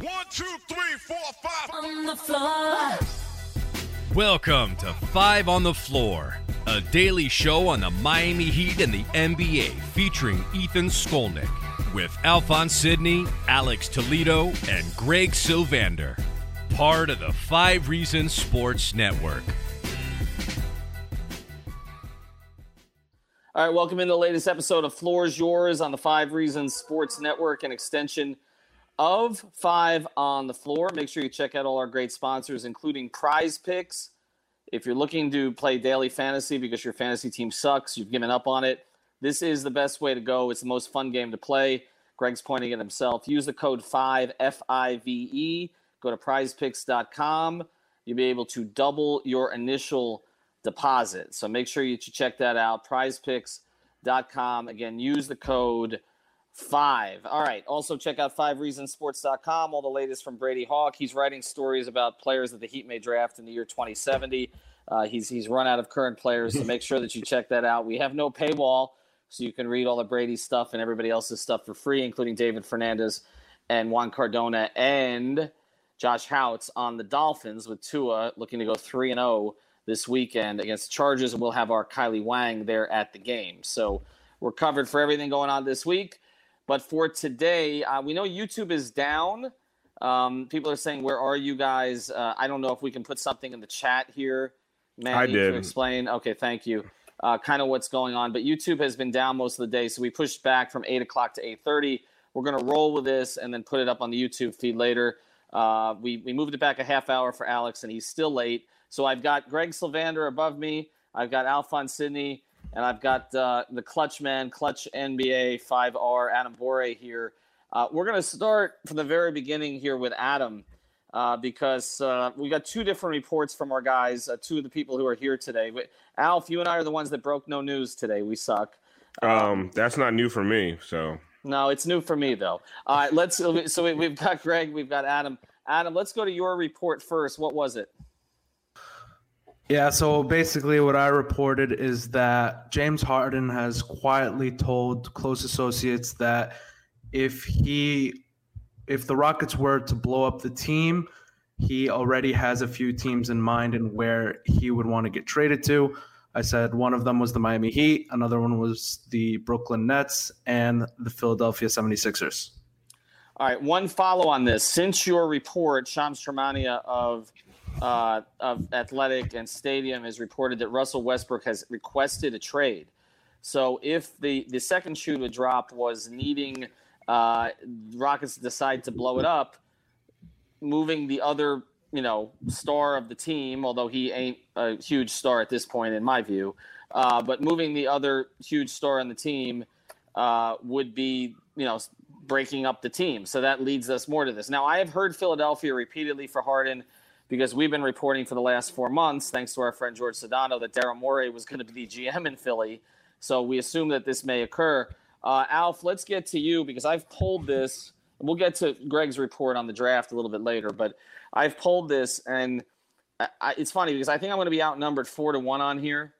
[0.00, 1.70] One, two, three, four, five.
[1.72, 2.86] On the floor.
[4.14, 9.02] Welcome to Five on the Floor, a daily show on the Miami Heat and the
[9.02, 11.50] NBA featuring Ethan Skolnick
[11.92, 16.16] with Alphonse Sidney, Alex Toledo, and Greg Sylvander.
[16.76, 19.42] Part of the Five Reasons Sports Network.
[23.56, 27.20] All right, welcome in the latest episode of Floors Yours on the Five Reasons Sports
[27.20, 28.36] Network, and extension
[28.98, 30.90] of Five on the Floor.
[30.94, 34.10] Make sure you check out all our great sponsors, including Prize Picks.
[34.72, 38.46] If you're looking to play daily fantasy because your fantasy team sucks, you've given up
[38.46, 38.84] on it,
[39.20, 40.50] this is the best way to go.
[40.50, 41.84] It's the most fun game to play.
[42.16, 43.26] Greg's pointing at himself.
[43.26, 45.70] Use the code 5 F I V E.
[46.00, 47.64] Go to prizepicks.com.
[48.04, 50.24] You'll be able to double your initial
[50.64, 51.34] deposit.
[51.34, 52.86] So make sure you check that out.
[52.88, 54.68] Prizepicks.com.
[54.68, 56.00] Again, use the code
[56.58, 57.24] 5.
[57.24, 57.64] All right.
[57.66, 59.72] Also, check out 5reasonsports.com.
[59.72, 60.96] All the latest from Brady Hawk.
[60.96, 64.50] He's writing stories about players that the Heat may draft in the year 2070.
[64.88, 67.64] Uh, he's, he's run out of current players, so make sure that you check that
[67.64, 67.86] out.
[67.86, 68.88] We have no paywall
[69.28, 72.34] so you can read all the Brady stuff and everybody else's stuff for free, including
[72.34, 73.22] David Fernandez
[73.68, 75.50] and Juan Cardona and
[75.98, 79.54] Josh Houts on the Dolphins with Tua looking to go 3 and 0
[79.86, 83.58] this weekend against the Chargers, and we'll have our Kylie Wang there at the game.
[83.62, 84.02] So
[84.40, 86.20] we're covered for everything going on this week.
[86.68, 89.50] But for today, uh, we know YouTube is down.
[90.00, 93.02] Um, people are saying, "Where are you guys?" Uh, I don't know if we can
[93.02, 94.52] put something in the chat here,
[94.96, 95.50] Manny, I did.
[95.50, 96.06] to explain.
[96.08, 96.84] Okay, thank you
[97.22, 98.32] uh, kind of what's going on.
[98.32, 101.02] But YouTube has been down most of the day, so we pushed back from eight
[101.02, 102.02] o'clock to eight thirty.
[102.34, 104.76] We're going to roll with this and then put it up on the YouTube feed
[104.76, 105.16] later.
[105.52, 108.66] Uh, we we moved it back a half hour for Alex, and he's still late.
[108.90, 110.90] So I've got Greg Sylvander above me.
[111.14, 116.54] I've got Alphonse Sidney, and I've got uh, the Clutch Man, Clutch NBA 5R, Adam
[116.54, 117.32] Bore here.
[117.72, 120.64] Uh, we're going to start from the very beginning here with Adam
[121.12, 124.70] uh, because uh, we got two different reports from our guys, uh, two of the
[124.70, 125.72] people who are here today.
[126.16, 128.22] Alf, you and I are the ones that broke no news today.
[128.22, 128.76] We suck.
[129.22, 130.78] Um, that's not new for me.
[130.86, 132.60] So No, it's new for me though.
[132.86, 133.40] All right, let's.
[133.68, 135.38] So we, we've got Greg, we've got Adam.
[135.66, 137.38] Adam, let's go to your report first.
[137.38, 137.90] What was it?
[139.68, 146.14] Yeah, so basically, what I reported is that James Harden has quietly told close associates
[146.14, 146.56] that
[147.12, 148.24] if he,
[148.86, 151.06] if the Rockets were to blow up the team,
[151.58, 155.26] he already has a few teams in mind and where he would want to get
[155.26, 155.94] traded to.
[156.34, 160.32] I said one of them was the Miami Heat, another one was the Brooklyn Nets,
[160.46, 162.50] and the Philadelphia 76ers.
[163.36, 164.64] All right, one follow on this.
[164.64, 167.30] Since your report, Shams Charania of
[167.80, 172.88] uh, of Athletic and Stadium has reported that Russell Westbrook has requested a trade.
[173.40, 176.66] So if the the second shoe to drop was needing
[177.06, 177.50] uh,
[177.94, 179.56] Rockets decide to blow it up,
[180.60, 181.62] moving the other
[181.92, 185.94] you know star of the team, although he ain't a huge star at this point
[185.94, 186.54] in my view,
[186.90, 189.64] uh, but moving the other huge star on the team
[190.14, 191.78] uh, would be you know
[192.26, 193.24] breaking up the team.
[193.24, 194.50] So that leads us more to this.
[194.50, 196.84] Now I have heard Philadelphia repeatedly for Harden
[197.28, 200.58] because we've been reporting for the last four months, thanks to our friend George Sedano,
[200.60, 202.80] that Daryl Morey was going to be the GM in Philly.
[203.20, 204.88] So we assume that this may occur.
[205.22, 207.92] Uh, Alf, let's get to you because I've pulled this.
[208.20, 210.96] We'll get to Greg's report on the draft a little bit later, but
[211.32, 212.64] I've pulled this, and
[213.20, 215.60] I, I, it's funny because I think I'm going to be outnumbered four to one
[215.60, 216.14] on here.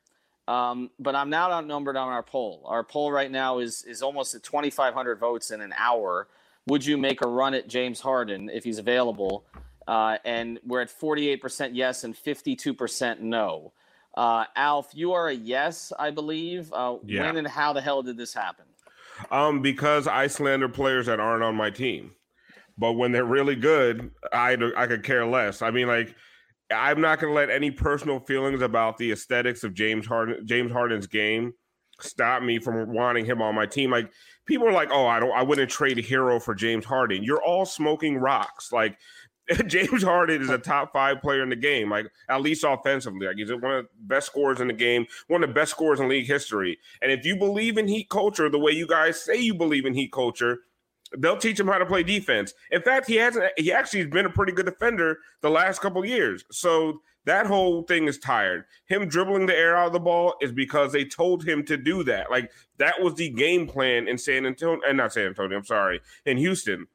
[0.47, 2.63] Um, but I'm now outnumbered on our poll.
[2.67, 6.29] Our poll right now is is almost at 2,500 votes in an hour.
[6.67, 9.45] Would you make a run at James Harden if he's available?
[9.89, 13.73] Uh, and we're at 48% yes and 52% no.
[14.15, 16.71] Uh, Alf, you are a yes, I believe.
[16.73, 17.25] Uh, Yeah.
[17.25, 18.67] When and how the hell did this happen?
[19.31, 22.13] um, because I slander players that aren't on my team,
[22.77, 25.63] but when they're really good, I I could care less.
[25.63, 26.15] I mean, like
[26.71, 30.71] I'm not going to let any personal feelings about the aesthetics of James Harden James
[30.71, 31.55] Harden's game
[32.01, 33.91] stop me from wanting him on my team.
[33.91, 34.13] Like
[34.47, 37.43] people are like, "Oh, I don't I wouldn't trade a Herro for James Harden." You're
[37.43, 38.71] all smoking rocks.
[38.73, 38.99] Like
[39.67, 43.27] James Harden is a top 5 player in the game, like at least offensively.
[43.27, 46.01] Like he's one of the best scorers in the game, one of the best scorers
[46.01, 46.79] in league history.
[47.03, 49.95] And if you believe in heat culture the way you guys say you believe in
[49.95, 50.61] heat culture,
[51.17, 52.53] They'll teach him how to play defense.
[52.71, 53.47] In fact, he hasn't.
[53.57, 56.45] He actually has been a pretty good defender the last couple years.
[56.51, 58.65] So that whole thing is tired.
[58.87, 62.03] Him dribbling the air out of the ball is because they told him to do
[62.05, 62.31] that.
[62.31, 65.57] Like that was the game plan in San Antonio, and not San Antonio.
[65.59, 66.87] I'm sorry, in Houston.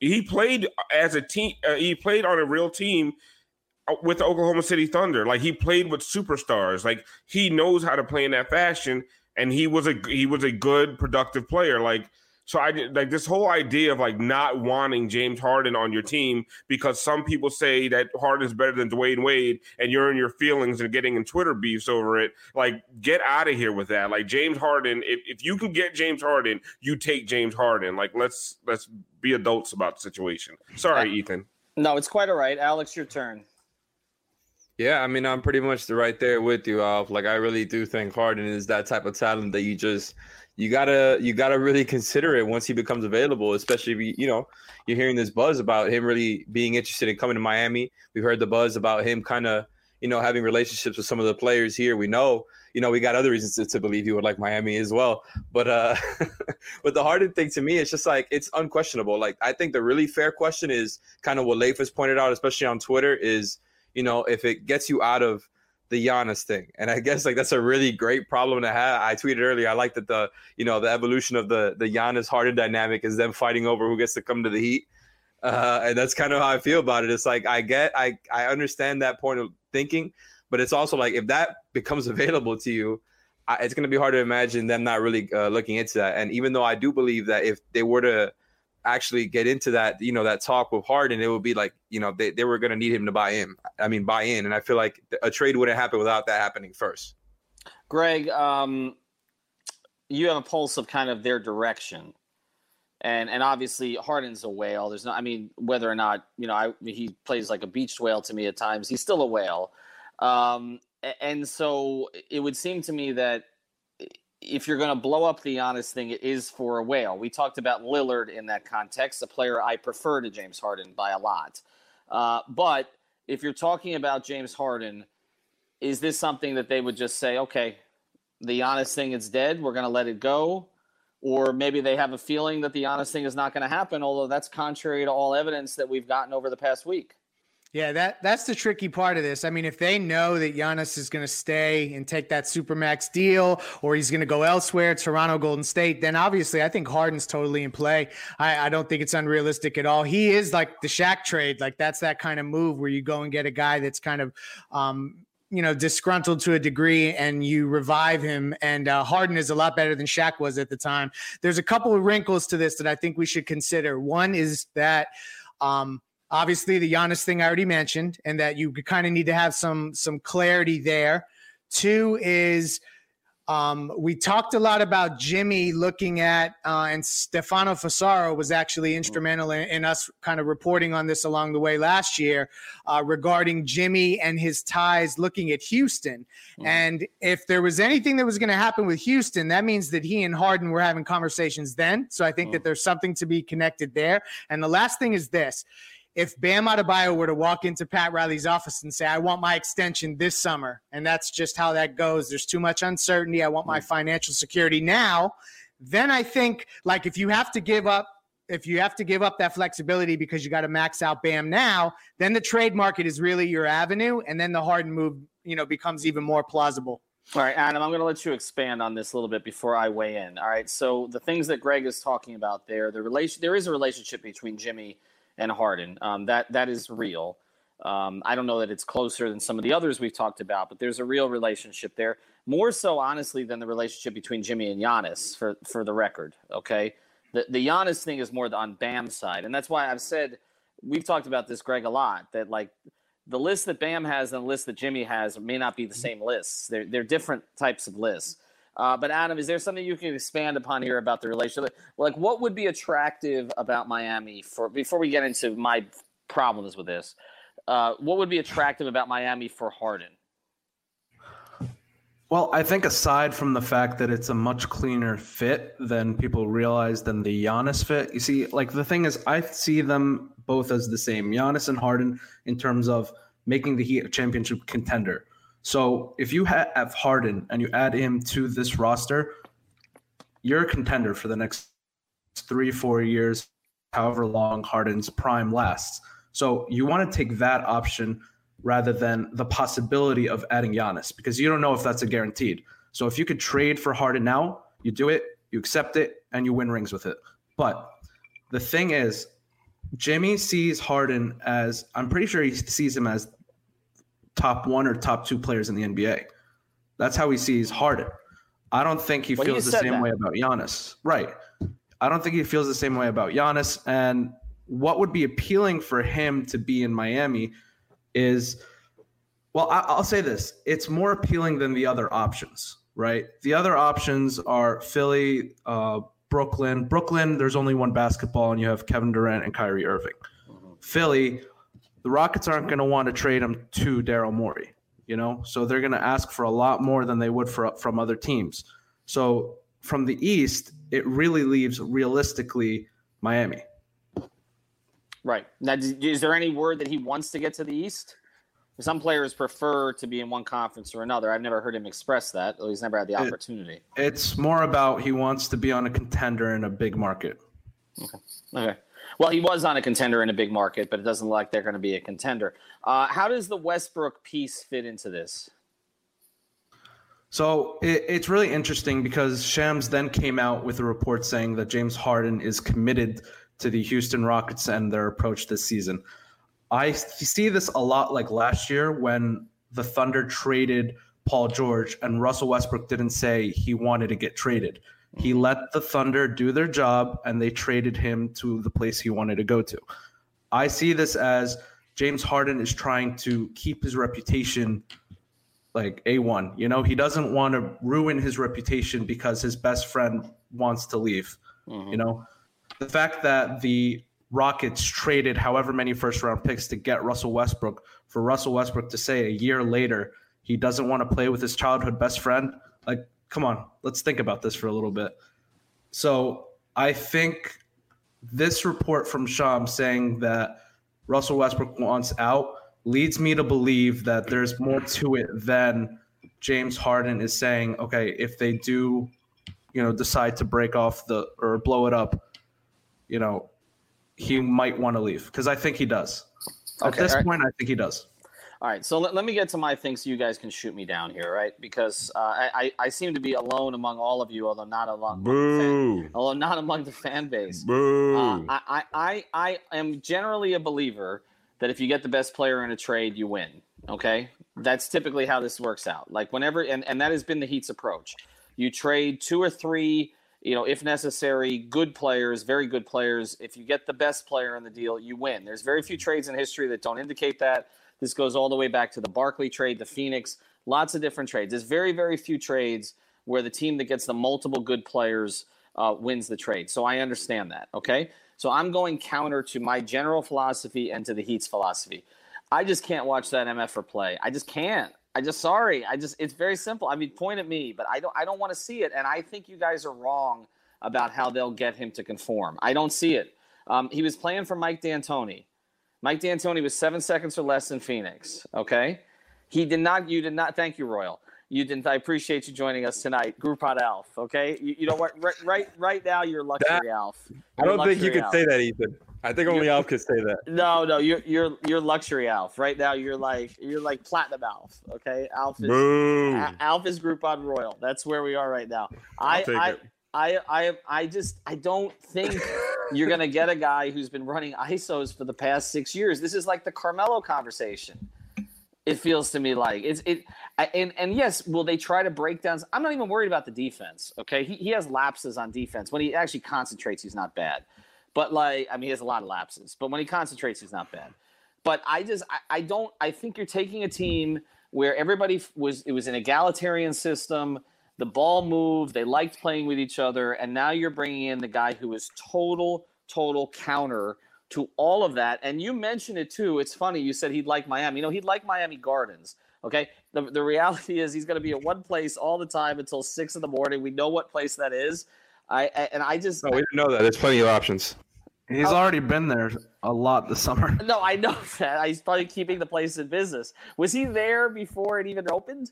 [0.00, 1.54] He played as a team.
[1.68, 3.12] Uh, he played on a real team
[3.88, 5.26] uh, with the Oklahoma City Thunder.
[5.26, 6.84] Like he played with superstars.
[6.84, 9.04] Like he knows how to play in that fashion,
[9.36, 11.80] and he was a he was a good productive player.
[11.80, 12.08] Like
[12.48, 16.46] so I like this whole idea of like not wanting James Harden on your team
[16.66, 20.30] because some people say that Harden is better than Dwyane Wade and you're in your
[20.30, 22.32] feelings and getting in Twitter beefs over it.
[22.54, 24.08] Like, get out of here with that.
[24.08, 27.96] Like James Harden, if, if you can get James Harden, you take James Harden.
[27.96, 28.88] Like, let's let's
[29.20, 30.54] be adults about the situation.
[30.74, 31.44] Sorry, uh, Ethan.
[31.76, 32.56] No, it's quite all right.
[32.56, 33.44] Alex, your turn.
[34.78, 37.10] Yeah, I mean, I'm pretty much right there with you, Alf.
[37.10, 40.14] Like, I really do think Harden is that type of talent that you just
[40.58, 44.26] you gotta you gotta really consider it once he becomes available, especially if you, you
[44.26, 44.48] know
[44.88, 47.92] you're hearing this buzz about him really being interested in coming to Miami.
[48.12, 49.66] We've heard the buzz about him kind of
[50.00, 51.96] you know having relationships with some of the players here.
[51.96, 52.44] We know
[52.74, 55.22] you know we got other reasons to, to believe he would like Miami as well.
[55.52, 55.94] But uh,
[56.82, 59.16] but the Harden thing to me, is just like it's unquestionable.
[59.16, 62.32] Like I think the really fair question is kind of what Leif has pointed out,
[62.32, 63.58] especially on Twitter, is
[63.94, 65.48] you know if it gets you out of
[65.90, 66.68] the Giannis thing.
[66.78, 69.02] And I guess like that's a really great problem to have.
[69.02, 69.68] I tweeted earlier.
[69.68, 73.16] I like that the you know the evolution of the the Giannis Harden dynamic is
[73.16, 74.88] them fighting over who gets to come to the Heat.
[75.42, 77.10] Uh, and that's kind of how I feel about it.
[77.10, 80.12] It's like I get, I I understand that point of thinking,
[80.50, 83.00] but it's also like if that becomes available to you,
[83.46, 86.16] I, it's going to be hard to imagine them not really uh, looking into that.
[86.16, 88.32] And even though I do believe that if they were to
[88.84, 92.00] actually get into that, you know, that talk with Harden, it would be like, you
[92.00, 93.54] know, they, they were going to need him to buy in.
[93.78, 94.44] I mean, buy in.
[94.44, 97.14] And I feel like a trade wouldn't happen without that happening first.
[97.88, 98.96] Greg, um,
[100.08, 102.12] you have a pulse of kind of their direction.
[103.02, 104.88] And and obviously Harden's a whale.
[104.88, 108.00] There's no, I mean, whether or not you know, I he plays like a beached
[108.00, 108.88] whale to me at times.
[108.88, 109.70] He's still a whale,
[110.18, 110.80] um,
[111.20, 113.44] and so it would seem to me that
[114.48, 117.16] if you're going to blow up the Giannis thing, it is for a whale.
[117.16, 121.10] We talked about Lillard in that context, a player I prefer to James Harden by
[121.10, 121.60] a lot.
[122.10, 122.90] Uh, but
[123.26, 125.04] if you're talking about James Harden,
[125.80, 127.76] is this something that they would just say, okay,
[128.40, 130.68] the Giannis thing is dead, we're going to let it go?
[131.20, 134.02] Or maybe they have a feeling that the Giannis thing is not going to happen,
[134.02, 137.16] although that's contrary to all evidence that we've gotten over the past week.
[137.74, 139.44] Yeah, that that's the tricky part of this.
[139.44, 143.12] I mean, if they know that Giannis is going to stay and take that supermax
[143.12, 147.26] deal, or he's going to go elsewhere, Toronto, Golden State, then obviously I think Harden's
[147.26, 148.08] totally in play.
[148.38, 150.02] I, I don't think it's unrealistic at all.
[150.02, 153.22] He is like the Shaq trade, like that's that kind of move where you go
[153.22, 154.32] and get a guy that's kind of,
[154.72, 155.16] um,
[155.50, 158.54] you know, disgruntled to a degree, and you revive him.
[158.62, 161.10] And uh, Harden is a lot better than Shaq was at the time.
[161.42, 164.00] There's a couple of wrinkles to this that I think we should consider.
[164.00, 165.08] One is that.
[165.60, 166.00] Um,
[166.30, 169.54] Obviously, the Giannis thing I already mentioned, and that you kind of need to have
[169.54, 171.26] some some clarity there.
[171.70, 172.80] Two is
[173.48, 178.94] um, we talked a lot about Jimmy looking at, uh, and Stefano Fassaro was actually
[178.94, 182.50] instrumental in, in, us kind of reporting on this along the way last year
[182.86, 186.26] uh, regarding Jimmy and his ties looking at Houston.
[186.60, 186.66] Mm.
[186.66, 190.04] And if there was anything that was going to happen with Houston, that means that
[190.04, 192.06] he and Harden were having conversations then.
[192.10, 192.52] So I think mm.
[192.52, 194.20] that there's something to be connected there.
[194.50, 195.64] And the last thing is this
[196.18, 199.54] if Bam Adebayo were to walk into Pat Riley's office and say, I want my
[199.54, 203.40] extension this summer, and that's just how that goes, there's too much uncertainty.
[203.44, 203.86] I want my hmm.
[203.86, 205.30] financial security now.
[205.78, 208.08] Then I think, like, if you have to give up,
[208.48, 211.48] if you have to give up that flexibility because you got to max out Bam
[211.48, 215.54] now, then the trade market is really your avenue, and then the Harden move, you
[215.54, 217.00] know, becomes even more plausible.
[217.36, 219.76] All right, Adam, I'm going to let you expand on this a little bit before
[219.76, 220.36] I weigh in.
[220.36, 223.68] All right, so the things that Greg is talking about there, the relation, there is
[223.68, 224.98] a relationship between Jimmy
[225.38, 225.98] and Harden.
[226.02, 227.38] Um, that that is real.
[227.84, 230.68] Um, I don't know that it's closer than some of the others we've talked about,
[230.68, 232.18] but there's a real relationship there.
[232.44, 235.36] More so, honestly, than the relationship between Jimmy and Giannis.
[235.36, 236.94] For for the record, okay.
[237.32, 240.38] The the Giannis thing is more on Bam's side, and that's why I've said
[240.82, 242.32] we've talked about this, Greg, a lot.
[242.32, 242.70] That like
[243.26, 245.94] the list that Bam has and the list that Jimmy has may not be the
[245.94, 246.66] same lists.
[246.66, 248.36] They're they're different types of lists.
[248.78, 251.76] Uh, but Adam, is there something you can expand upon here about the relationship?
[251.96, 255.84] Like, what would be attractive about Miami for before we get into my
[256.28, 257.16] problems with this?
[257.66, 260.08] Uh, what would be attractive about Miami for Harden?
[262.30, 266.46] Well, I think aside from the fact that it's a much cleaner fit than people
[266.46, 270.70] realize than the Giannis fit, you see, like the thing is, I see them both
[270.70, 273.10] as the same, Giannis and Harden, in terms of
[273.46, 275.24] making the Heat a championship contender.
[275.68, 279.34] So if you have Harden and you add him to this roster,
[280.40, 281.66] you're a contender for the next
[282.36, 283.48] three, four years,
[283.92, 286.00] however long Harden's prime lasts.
[286.32, 288.18] So you want to take that option
[288.62, 292.62] rather than the possibility of adding Giannis because you don't know if that's a guaranteed.
[292.92, 296.46] So if you could trade for Harden now, you do it, you accept it, and
[296.46, 297.18] you win rings with it.
[297.58, 297.90] But
[298.50, 299.26] the thing is,
[299.98, 303.28] Jimmy sees Harden as I'm pretty sure he sees him as
[304.38, 306.24] top one or top two players in the NBA.
[306.96, 308.06] That's how he sees Harden.
[308.72, 310.02] I don't think he Well, feels the same that.
[310.02, 310.94] way about Giannis.
[311.04, 311.30] Right.
[312.00, 313.80] I don't think he feels the same way about Giannis.
[313.86, 314.30] And
[314.66, 317.52] what would be appealing for him to be in Miami
[318.14, 318.62] is,
[319.54, 322.76] well, I, I'll say this: it's more appealing than the other options.
[322.94, 323.26] Right.
[323.42, 326.84] The other options are Philly, uh, Brooklyn.
[326.86, 330.12] Brooklyn, there's only one basketball, and you have Kevin Durant and Kyrie Irving.
[330.80, 331.40] Philly,
[332.02, 334.72] the Rockets aren't going to want to trade him to Daryl Morey,
[335.06, 337.76] you know, so they're going to ask for a lot more than they would for
[337.76, 338.64] from other teams.
[339.06, 342.88] So from the East, it really leaves realistically
[343.20, 343.62] Miami.
[345.24, 345.46] Right.
[345.60, 348.16] Now, is there any word that he wants to get to the East?
[348.80, 351.32] Some players prefer to be in one conference or another.
[351.32, 352.56] I've never heard him express that.
[352.60, 353.80] He's never had the It- opportunity.
[353.96, 357.40] It's more about he wants to be on a contender in a big market.
[358.54, 358.76] Okay.
[359.18, 361.50] Well, he was on a contender in a big market, but it doesn't look like
[361.50, 362.54] they're going to be a contender.
[362.84, 365.50] Uh, how does the Westbrook piece fit into this?
[367.30, 371.68] So it, it's really interesting because Shams then came out with a report saying that
[371.68, 373.22] James Harden is committed
[373.58, 376.02] to the Houston Rockets and their approach this season.
[376.70, 380.94] I see this a lot like last year when the Thunder traded
[381.26, 384.80] Paul George and Russell Westbrook didn't say he wanted to get traded.
[385.18, 389.10] He let the Thunder do their job and they traded him to the place he
[389.10, 389.78] wanted to go to.
[390.52, 391.58] I see this as
[391.94, 394.82] James Harden is trying to keep his reputation
[395.74, 396.56] like A1.
[396.56, 400.98] You know, he doesn't want to ruin his reputation because his best friend wants to
[400.98, 401.36] leave.
[401.66, 401.90] Mm-hmm.
[401.90, 402.26] You know,
[402.78, 407.82] the fact that the Rockets traded however many first round picks to get Russell Westbrook
[408.08, 411.56] for Russell Westbrook to say a year later he doesn't want to play with his
[411.56, 412.52] childhood best friend,
[412.86, 415.12] like, come on, let's think about this for a little bit.
[415.90, 417.58] So I think
[418.22, 420.62] this report from Sham saying that
[421.06, 422.54] Russell Westbrook wants out
[422.84, 425.98] leads me to believe that there's more to it than
[426.40, 429.08] James Harden is saying, okay, if they do,
[429.72, 432.34] you know, decide to break off the or blow it up,
[433.08, 433.50] you know,
[434.16, 436.26] he might want to leave because I think he does.
[436.82, 437.24] At this right.
[437.24, 438.06] point, I think he does.
[438.60, 440.74] All right, so let, let me get to my thing so you guys can shoot
[440.74, 441.52] me down here, right?
[441.60, 445.22] Because uh, I, I seem to be alone among all of you, although not among,
[445.22, 447.62] the fan, although not among the fan base.
[447.62, 448.16] Boo.
[448.16, 451.22] Uh, I, I, I, I am generally a believer
[451.60, 453.62] that if you get the best player in a trade, you win.
[453.88, 456.10] Okay, that's typically how this works out.
[456.10, 458.16] Like whenever, and, and that has been the Heat's approach.
[458.56, 463.36] You trade two or three, you know, if necessary, good players, very good players.
[463.38, 465.44] If you get the best player in the deal, you win.
[465.44, 467.68] There's very few trades in history that don't indicate that.
[468.00, 471.28] This goes all the way back to the Barkley trade, the Phoenix, lots of different
[471.28, 471.50] trades.
[471.50, 475.94] There's very, very few trades where the team that gets the multiple good players uh,
[475.98, 476.70] wins the trade.
[476.70, 477.68] So I understand that.
[477.74, 478.10] Okay.
[478.36, 482.04] So I'm going counter to my general philosophy and to the Heat's philosophy.
[482.50, 484.16] I just can't watch that MF for play.
[484.22, 484.92] I just can't.
[485.14, 485.84] I just sorry.
[485.84, 486.88] I just it's very simple.
[486.88, 488.92] I mean, point at me, but I don't I don't want to see it.
[488.94, 490.46] And I think you guys are wrong
[490.80, 492.56] about how they'll get him to conform.
[492.62, 493.34] I don't see it.
[493.66, 495.44] Um, he was playing for Mike D'Antoni.
[496.02, 498.46] Mike D'Antoni was seven seconds or less in Phoenix.
[498.54, 499.00] Okay,
[499.48, 500.08] he did not.
[500.08, 500.56] You did not.
[500.56, 501.20] Thank you, Royal.
[501.50, 501.86] You didn't.
[501.86, 504.06] I appreciate you joining us tonight, Groupon Alf.
[504.18, 505.12] Okay, you, you know what?
[505.22, 507.16] Right, right, right now, you're luxury Alf.
[507.58, 508.94] I You're don't think you could say that, Ethan.
[509.24, 510.38] I think only You're- Alf could say that.
[510.46, 512.58] No, no, you're you're you're luxury Alf.
[512.58, 514.76] Right now, you're like you're like platinum Alf.
[514.92, 516.36] Okay, Alf is Boo.
[516.36, 517.76] A- Alf is Groupon Royal.
[517.80, 518.88] That's where we are right now.
[519.18, 519.80] I take I, it.
[520.14, 522.34] I I I just I don't think
[522.92, 526.20] you're gonna get a guy who's been running ISOs for the past six years.
[526.20, 527.98] This is like the Carmelo conversation.
[528.86, 530.24] It feels to me like it's it,
[530.56, 532.60] and and yes, will they try to break down?
[532.72, 534.12] I'm not even worried about the defense.
[534.18, 535.92] Okay, he he has lapses on defense.
[535.92, 537.64] When he actually concentrates, he's not bad.
[538.14, 539.76] But like, I mean, he has a lot of lapses.
[539.78, 541.12] But when he concentrates, he's not bad.
[541.64, 545.82] But I just I, I don't I think you're taking a team where everybody was
[545.82, 547.58] it was an egalitarian system.
[547.98, 548.94] The ball moved.
[548.94, 552.10] They liked playing with each other, and now you're bringing in the guy who is
[552.30, 554.16] total total counter
[554.50, 555.40] to all of that.
[555.42, 556.58] And you mentioned it too.
[556.58, 557.00] It's funny.
[557.00, 557.96] You said he'd like Miami.
[557.98, 559.36] You know, he'd like Miami Gardens.
[559.64, 559.88] Okay.
[560.12, 563.02] The, the reality is he's going to be at one place all the time until
[563.02, 563.82] six in the morning.
[563.82, 565.06] We know what place that is.
[565.50, 567.02] I, I and I just No, we didn't know that.
[567.02, 567.96] There's plenty of options.
[568.48, 568.76] He's oh.
[568.76, 569.50] already been there
[569.82, 570.74] a lot this summer.
[570.84, 571.86] no, I know that.
[571.86, 573.52] He's probably keeping the place in business.
[573.76, 575.70] Was he there before it even opened?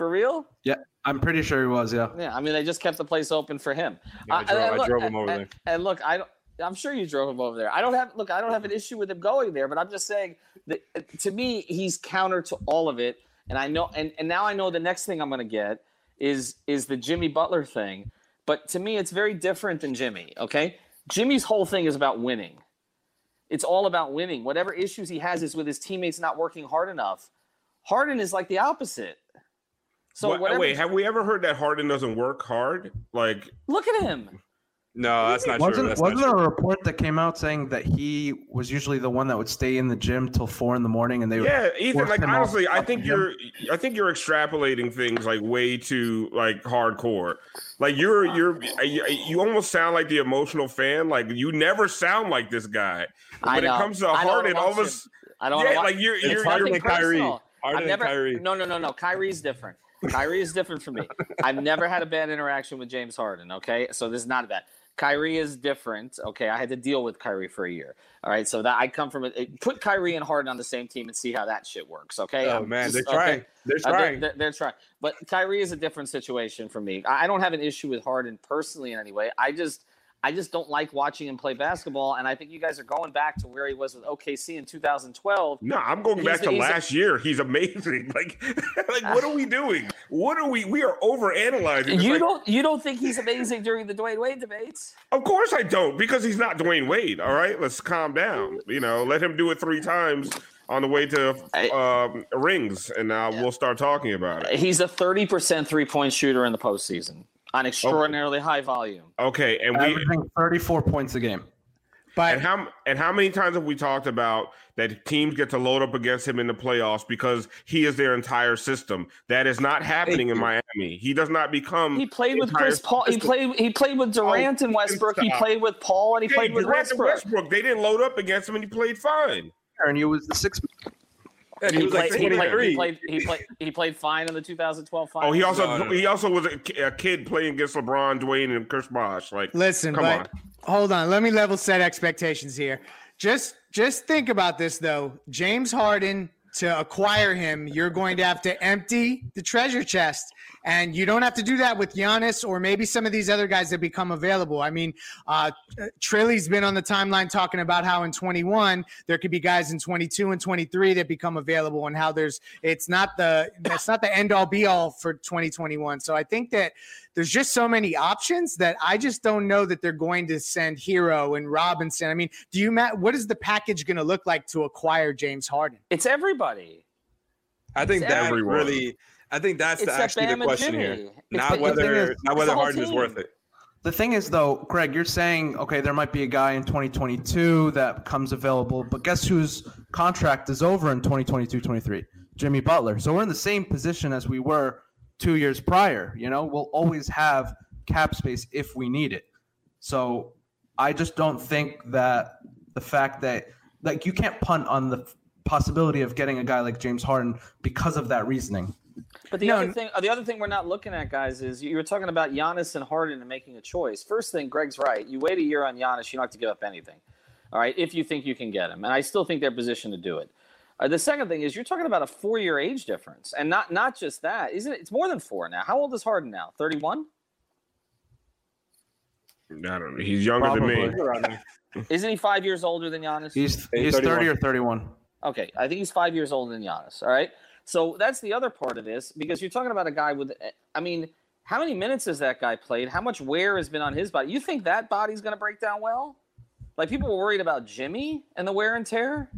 [0.00, 0.46] For real?
[0.64, 1.92] Yeah, I'm pretty sure he was.
[1.92, 2.08] Yeah.
[2.18, 3.98] Yeah, I mean they just kept the place open for him.
[4.26, 5.48] Yeah, I drove, and I look- drove him over and- there.
[5.66, 6.28] And look, I don't.
[6.58, 7.70] I'm sure you drove him over there.
[7.70, 8.30] I don't have look.
[8.30, 10.36] I don't have an issue with him going there, but I'm just saying
[10.68, 13.18] that uh, to me he's counter to all of it.
[13.50, 15.82] And I know, and, and now I know the next thing I'm going to get
[16.16, 18.10] is is the Jimmy Butler thing.
[18.46, 20.32] But to me, it's very different than Jimmy.
[20.38, 20.76] Okay,
[21.10, 22.56] Jimmy's whole thing is about winning.
[23.50, 24.44] It's all about winning.
[24.44, 27.28] Whatever issues he has is with his teammates not working hard enough.
[27.82, 29.18] Harden is like the opposite.
[30.14, 30.60] So What- whatever.
[30.60, 32.90] wait, have we ever heard that Harden doesn't work hard?
[33.12, 34.28] Like, look at him.
[34.92, 35.68] No, that's not true.
[35.68, 36.44] Wasn't That's wasn't not there true.
[36.46, 39.78] a report that came out saying that he was usually the one that would stay
[39.78, 42.08] in the gym till four in the morning, and they would yeah, Ethan.
[42.08, 43.32] Like, honestly, I think you're,
[43.70, 47.36] I think you're extrapolating things like way too like hardcore.
[47.78, 51.08] Like you're, you're, you, you almost sound like the emotional fan.
[51.08, 53.06] Like you never sound like this guy.
[53.44, 55.08] I When it comes to Harden, all of want a you- s-
[55.40, 57.18] I don't yeah, like you're, It's you're, Harden you're and Kyrie.
[57.20, 58.40] Harden I've and never, Kyrie.
[58.40, 58.92] No, no, no, no.
[58.92, 59.76] Kyrie's different.
[60.08, 61.08] Kyrie is different from me.
[61.42, 63.52] I've never had a bad interaction with James Harden.
[63.52, 64.62] Okay, so this is not bad.
[64.96, 66.18] Kyrie is different.
[66.24, 67.94] Okay, I had to deal with Kyrie for a year.
[68.22, 69.60] All right, so that I come from it.
[69.60, 72.18] Put Kyrie and Harden on the same team and see how that shit works.
[72.18, 72.46] Okay.
[72.46, 73.14] Oh I'm man, just- they're okay?
[73.14, 73.44] trying.
[73.64, 74.20] They're Uh, they're, trying.
[74.20, 74.72] they're, they're trying.
[75.00, 77.02] But Kyrie is a different situation for me.
[77.06, 79.30] I don't have an issue with Harden personally in any way.
[79.38, 79.84] I just
[80.22, 82.16] I just don't like watching him play basketball.
[82.16, 84.66] And I think you guys are going back to where he was with OKC in
[84.66, 85.62] 2012.
[85.62, 87.18] No, I'm going He's back the- to he's a- last year.
[87.18, 88.12] He's amazing.
[88.20, 88.42] Like,
[88.88, 89.88] like what are we doing?
[90.10, 90.64] What are we?
[90.64, 92.00] We are over analyzing.
[92.00, 94.94] You don't you don't think he's amazing during the Dwyane Wade debates?
[95.12, 97.20] Of course I don't, because he's not Dwyane Wade.
[97.20, 98.58] All right, let's calm down.
[98.66, 100.30] You know, let him do it three times
[100.68, 104.58] on the way to um, rings, and uh, we'll start talking about it.
[104.58, 107.24] He's a 30% three point shooter in the postseason
[107.54, 109.12] on extraordinarily high volume.
[109.18, 111.44] Okay, and we averaging 34 points a game.
[112.16, 115.58] But and how and how many times have we talked about that teams get to
[115.58, 119.06] load up against him in the playoffs because he is their entire system?
[119.28, 120.96] That is not happening in Miami.
[120.96, 121.98] He does not become.
[121.98, 123.04] He played with Chris Paul.
[123.06, 125.20] He played he played with oh, Durant and you can Westbrook.
[125.20, 127.14] He played with Paul and he Okay, played with Durant and Westbrook.
[127.14, 127.50] Westbrook.
[127.50, 129.52] They didn't load up against him, and he played fine.
[129.86, 130.62] And he was the sixth.
[131.62, 134.28] And he He was like played, he, played, he played he played he played fine
[134.28, 135.30] in the 2012 finals.
[135.30, 135.90] Oh, he also No, no.
[135.90, 139.32] he also was a, a kid playing against LeBron, Dwyane, and Chris Bosh.
[139.32, 140.28] Like, Listen, come but on.
[140.64, 141.10] hold on.
[141.10, 142.80] Let me level set expectations here.
[143.18, 145.12] Just just think about this though.
[145.28, 150.32] James Harden to acquire him, you're going to have to empty the treasure chest.
[150.64, 153.46] And you don't have to do that with Giannis or maybe some of these other
[153.46, 154.60] guys that become available.
[154.60, 154.92] I mean,
[155.26, 155.50] uh,
[156.00, 159.78] Trilly's been on the timeline talking about how in 21 there could be guys in
[159.78, 164.14] 22 and 23 that become available, and how there's it's not the it's not the
[164.14, 165.98] end all be all for 2021.
[166.00, 166.72] So I think that
[167.14, 170.76] there's just so many options that I just don't know that they're going to send
[170.76, 172.10] Herro and Robinson.
[172.10, 172.98] I mean, do you Matt?
[172.98, 175.78] What is the package going to look like to acquire James Harden?
[175.88, 176.84] It's everybody.
[177.74, 178.54] I think It's that everyone.
[178.56, 178.96] really.
[179.30, 180.84] I think that's the, that actually the question Jimmy.
[180.84, 181.10] here.
[181.30, 183.28] Not the- the whether is- not whether the whole Harden is worth it.
[183.82, 187.70] The thing is, though, Greg, you're saying okay, there might be a guy in 2022
[187.70, 192.04] that comes available, but guess whose contract is over in 2022-23?
[192.36, 192.98] Jimmy Butler.
[192.98, 194.82] So we're in the same position as we were
[195.18, 196.14] two years prior.
[196.16, 197.54] You know, we'll always have
[197.86, 199.24] cap space if we need it.
[199.78, 200.34] So
[200.78, 202.34] I just don't think that
[202.74, 203.46] the fact that
[203.82, 205.06] like you can't punt on the
[205.44, 208.74] possibility of getting a guy like James Harden because of that reasoning.
[209.30, 211.76] But the No, other thing, the other thing we're not looking at, guys, is you
[211.76, 214.02] were talking about Giannis and Harden and making a choice.
[214.02, 215.06] First thing, Greg's right.
[215.06, 216.96] You wait a year on Giannis, you don't have to give up anything.
[217.52, 219.92] All right, if you think you can get him, and I still think they're positioned
[219.92, 220.30] to do it.
[220.78, 223.98] Uh, the second thing is you're talking about a four-year age difference, and not not
[223.98, 224.80] just that, isn't it?
[224.80, 225.62] It's more than four now.
[225.66, 226.52] How old is Harden now?
[226.56, 227.06] Thirty-one.
[229.50, 230.04] I don't know.
[230.04, 231.84] He's younger than me.
[231.88, 233.32] Isn't he five years older than Giannis?
[233.32, 234.88] He's He's he's 30 or 31.
[235.24, 237.02] Okay, I think he's five years older than Giannis.
[237.02, 237.30] All right,
[237.70, 240.32] so that's the other part of this because you're talking about a guy with.
[240.40, 241.08] Eh, I mean,
[241.44, 242.88] how many minutes has that guy played?
[242.88, 244.32] How much wear has been on his body?
[244.32, 246.16] You think that body's going to break down well?
[246.76, 249.30] Like people were worried about Jimmy and the wear and tear.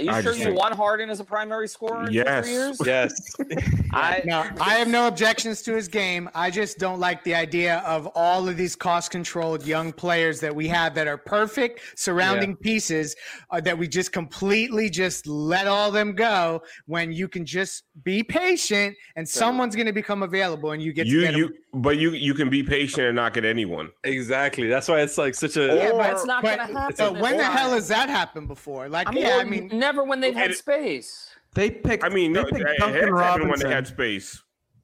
[0.00, 2.44] Are you I sure you think- want Harden as a primary scorer in Yes.
[2.46, 2.78] three years?
[2.84, 3.36] Yes.
[3.92, 6.30] I, No, I have no objections to his game.
[6.34, 10.68] I just don't like the idea of all of these cost-controlled young players that we
[10.68, 13.14] have that are perfect surrounding pieces
[13.50, 18.22] uh, that we just completely just let all them go when you can just be
[18.22, 21.38] patient and someone's going to become available and you get to You get 'em.
[21.40, 23.90] you but you you can be patient and not get anyone.
[24.04, 24.66] exactly.
[24.68, 25.66] That's why it's like such a.
[25.66, 26.94] yeah, Or- but it's not going to happen.
[26.98, 28.88] But when the hell has that happened before?
[28.88, 31.30] Like, I mean, yeah, I mean, never when they've had And- space.
[31.54, 32.04] They picked.
[32.04, 34.40] I mean, they no, picked it Duncan happened when they had space.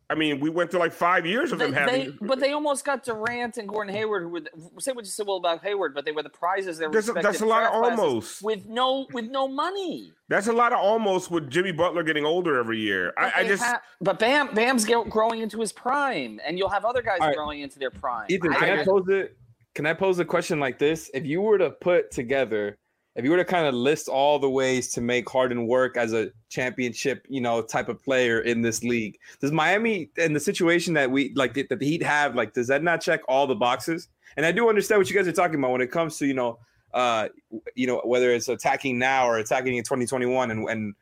[0.09, 2.05] I mean, we went through like five years of They, him having.
[2.21, 5.11] they- but they almost got Durant and Gordon Hayward, who were the, say what you
[5.11, 6.79] said well about Hayward, but they were the prizes.
[6.79, 8.41] They were That's a- that's a lot of almost.
[8.43, 10.13] with no with no money.
[10.29, 13.13] That's a lot of almost with Jimmy Butler getting older every year.
[13.17, 16.69] But I, I just ha- but Bam Bam's get, growing into his prime, and you'll
[16.69, 17.37] have other guys All right.
[17.37, 18.27] growing into their prime.
[18.29, 19.37] Ethan, I- can I, I- pose it?
[19.75, 21.11] Can I pose a question like this?
[21.15, 22.77] If you were to put together,
[23.17, 26.13] if you were to kind of list all the ways to make Harden work as
[26.13, 30.93] a championship, you know, type of player in this league, does Miami and the situation
[30.95, 34.09] that we like that the Heat have, like, does that not check all the boxes?
[34.37, 36.35] And I do understand what you guys are talking about when it comes to you
[36.35, 36.59] know,
[36.93, 37.29] uh,
[37.75, 40.95] you know, whether it's attacking now or attacking in 2021, and and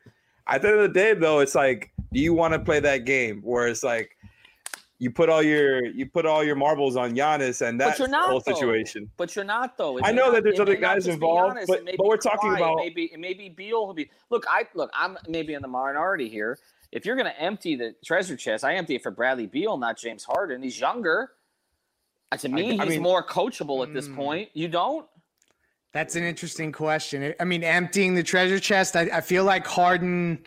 [0.47, 3.03] at the end of the day, though, it's like, do you want to play that
[3.03, 4.14] game where it's like
[4.97, 8.07] you put all your you put all your marbles on Giannis and But that's you're
[8.07, 8.53] the whole though.
[8.53, 9.11] situation.
[9.17, 9.97] But you're not though.
[9.97, 12.57] It I know not- that there's other guys involved, Giannis, but- but we're talking Kawhi,
[12.57, 14.45] about- maybe may be it be Beal who be look.
[14.49, 14.89] I look.
[14.93, 16.57] I'm maybe in the minority here.
[16.91, 19.97] If you're going to empty the treasure chest, I empty it for Bradley Beal, not
[19.97, 20.61] James Harden.
[20.63, 21.31] He's younger.
[22.31, 24.15] Uh, to me, I he's mean- more coachable at this Mm.
[24.15, 24.49] point.
[24.53, 25.05] You don't?
[25.91, 27.33] That's an interesting question.
[27.39, 30.45] I mean, emptying the treasure chest, I, I feel like Harden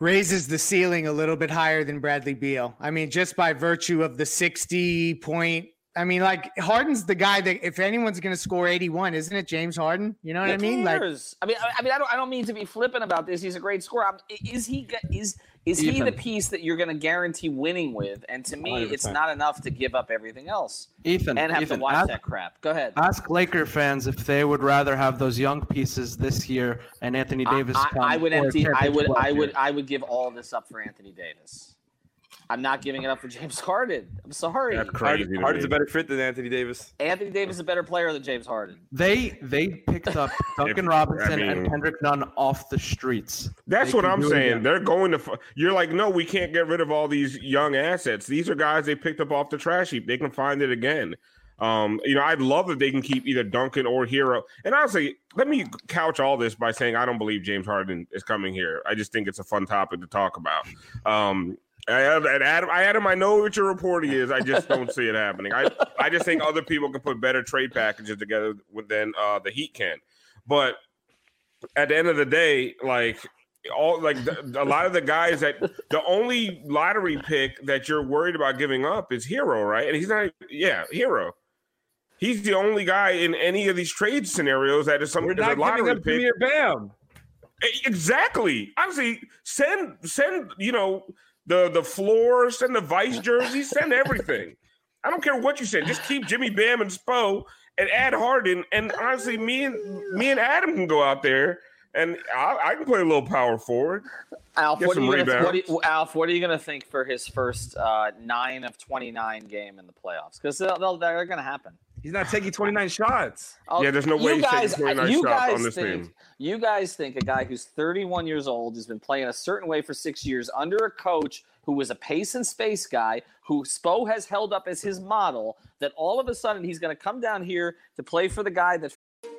[0.00, 2.74] raises the ceiling a little bit higher than Bradley Beal.
[2.80, 5.68] I mean, just by virtue of the 60 point.
[5.96, 9.46] I mean, like Harden's the guy that if anyone's going to score 81, isn't it
[9.46, 10.16] James Harden?
[10.22, 10.84] You know what I mean?
[10.84, 11.02] Like.
[11.42, 12.12] I mean, I, I mean, I don't.
[12.12, 13.42] I don't mean to be flippant about this.
[13.42, 14.06] He's a great scorer.
[14.06, 14.18] I'm,
[14.52, 14.86] is he?
[14.86, 14.96] g-
[15.70, 18.24] Is is he the piece that you're going to guarantee winning with?
[18.28, 19.12] And to me, it's 100%.
[19.12, 22.22] not enough to give up everything else Ethan, and have Ethan, to watch ask, that
[22.22, 22.60] crap.
[22.60, 22.92] Go ahead.
[22.96, 27.44] ask Laker fans if they would rather have those young pieces this year and Anthony
[27.44, 27.76] Davis.
[27.76, 28.66] I, come I would empty.
[28.66, 29.10] I would.
[29.16, 29.50] I would.
[29.50, 29.58] year.
[29.58, 31.69] I would give all this up for Anthony Davis.
[32.50, 34.08] I'm not giving it up for James Harden.
[34.24, 34.76] I'm sorry.
[34.76, 35.22] that's crazy.
[35.24, 36.92] Harden, Harden's a better fit than Anthony Davis.
[37.00, 38.78] Anthony Davis is a better player than James Harden.
[38.92, 43.48] They they picked up Duncan If- Robinson I mean- and Kendrick Nunn off the streets.
[43.66, 44.48] That's They what I'm saying.
[44.50, 44.62] again.
[44.62, 45.38] They're going to.
[45.54, 48.26] You're like, no, we can't get rid of all these young assets.
[48.26, 50.06] These are guys they picked up off the trash heap.
[50.06, 51.14] They can find it again.
[51.60, 54.42] Um, you know, I'd love if they can keep either Duncan or Herro.
[54.64, 58.22] And honestly, let me couch all this by saying I don't believe James Harden is
[58.22, 58.82] coming here.
[58.86, 60.66] I just think it's a fun topic to talk about.
[61.04, 61.58] Um,
[61.90, 64.30] I have, and Adam, I Adam, I know what your reporting is.
[64.30, 65.52] I just don't see it happening.
[65.52, 68.54] I, I just think other people can put better trade packages together
[68.88, 69.98] than uh, the Heat can.
[70.46, 70.76] But
[71.76, 73.18] at the end of the day, like
[73.76, 78.02] all like the, a lot of the guys that the only lottery pick that you're
[78.02, 79.86] worried about giving up is Herro, right?
[79.86, 81.32] And he's not, yeah, Herro.
[82.18, 85.36] He's the only guy in any of these trade scenarios that is some We're a
[85.36, 86.04] not giving lottery up pick.
[86.04, 86.90] Premier Bam.
[87.84, 88.72] Exactly.
[88.78, 91.04] Honestly, send send you know
[91.50, 94.56] the the floor, send the vice jersey, send everything.
[95.02, 95.86] I don't care what you said.
[95.86, 97.44] Just keep Jimmy Bam and Spo
[97.78, 98.64] and add Harden.
[98.72, 99.76] And honestly, me and
[100.12, 101.60] me and Adam can go out there
[101.94, 104.04] and I, I can play a little power forward.
[104.56, 105.68] Alf, what are, you gonna, what, rebounds.
[105.68, 109.46] you, Alf, what are you going to think for his first uh, nine of 29
[109.46, 110.40] game in the playoffs?
[110.40, 111.72] Because they're going to happen.
[112.02, 113.58] He's not taking 29 shots.
[113.68, 115.74] Oh, Yeah, there's no way you he's taking guys, 29 you shots guys on this
[115.74, 116.14] think, team.
[116.38, 119.82] You guys think a guy who's 31 years old has been playing a certain way
[119.82, 124.10] for six years under a coach who was a pace and space guy, who Spo
[124.10, 127.20] has held up as his model, that all of a sudden he's going to come
[127.20, 128.96] down here to play for the guy that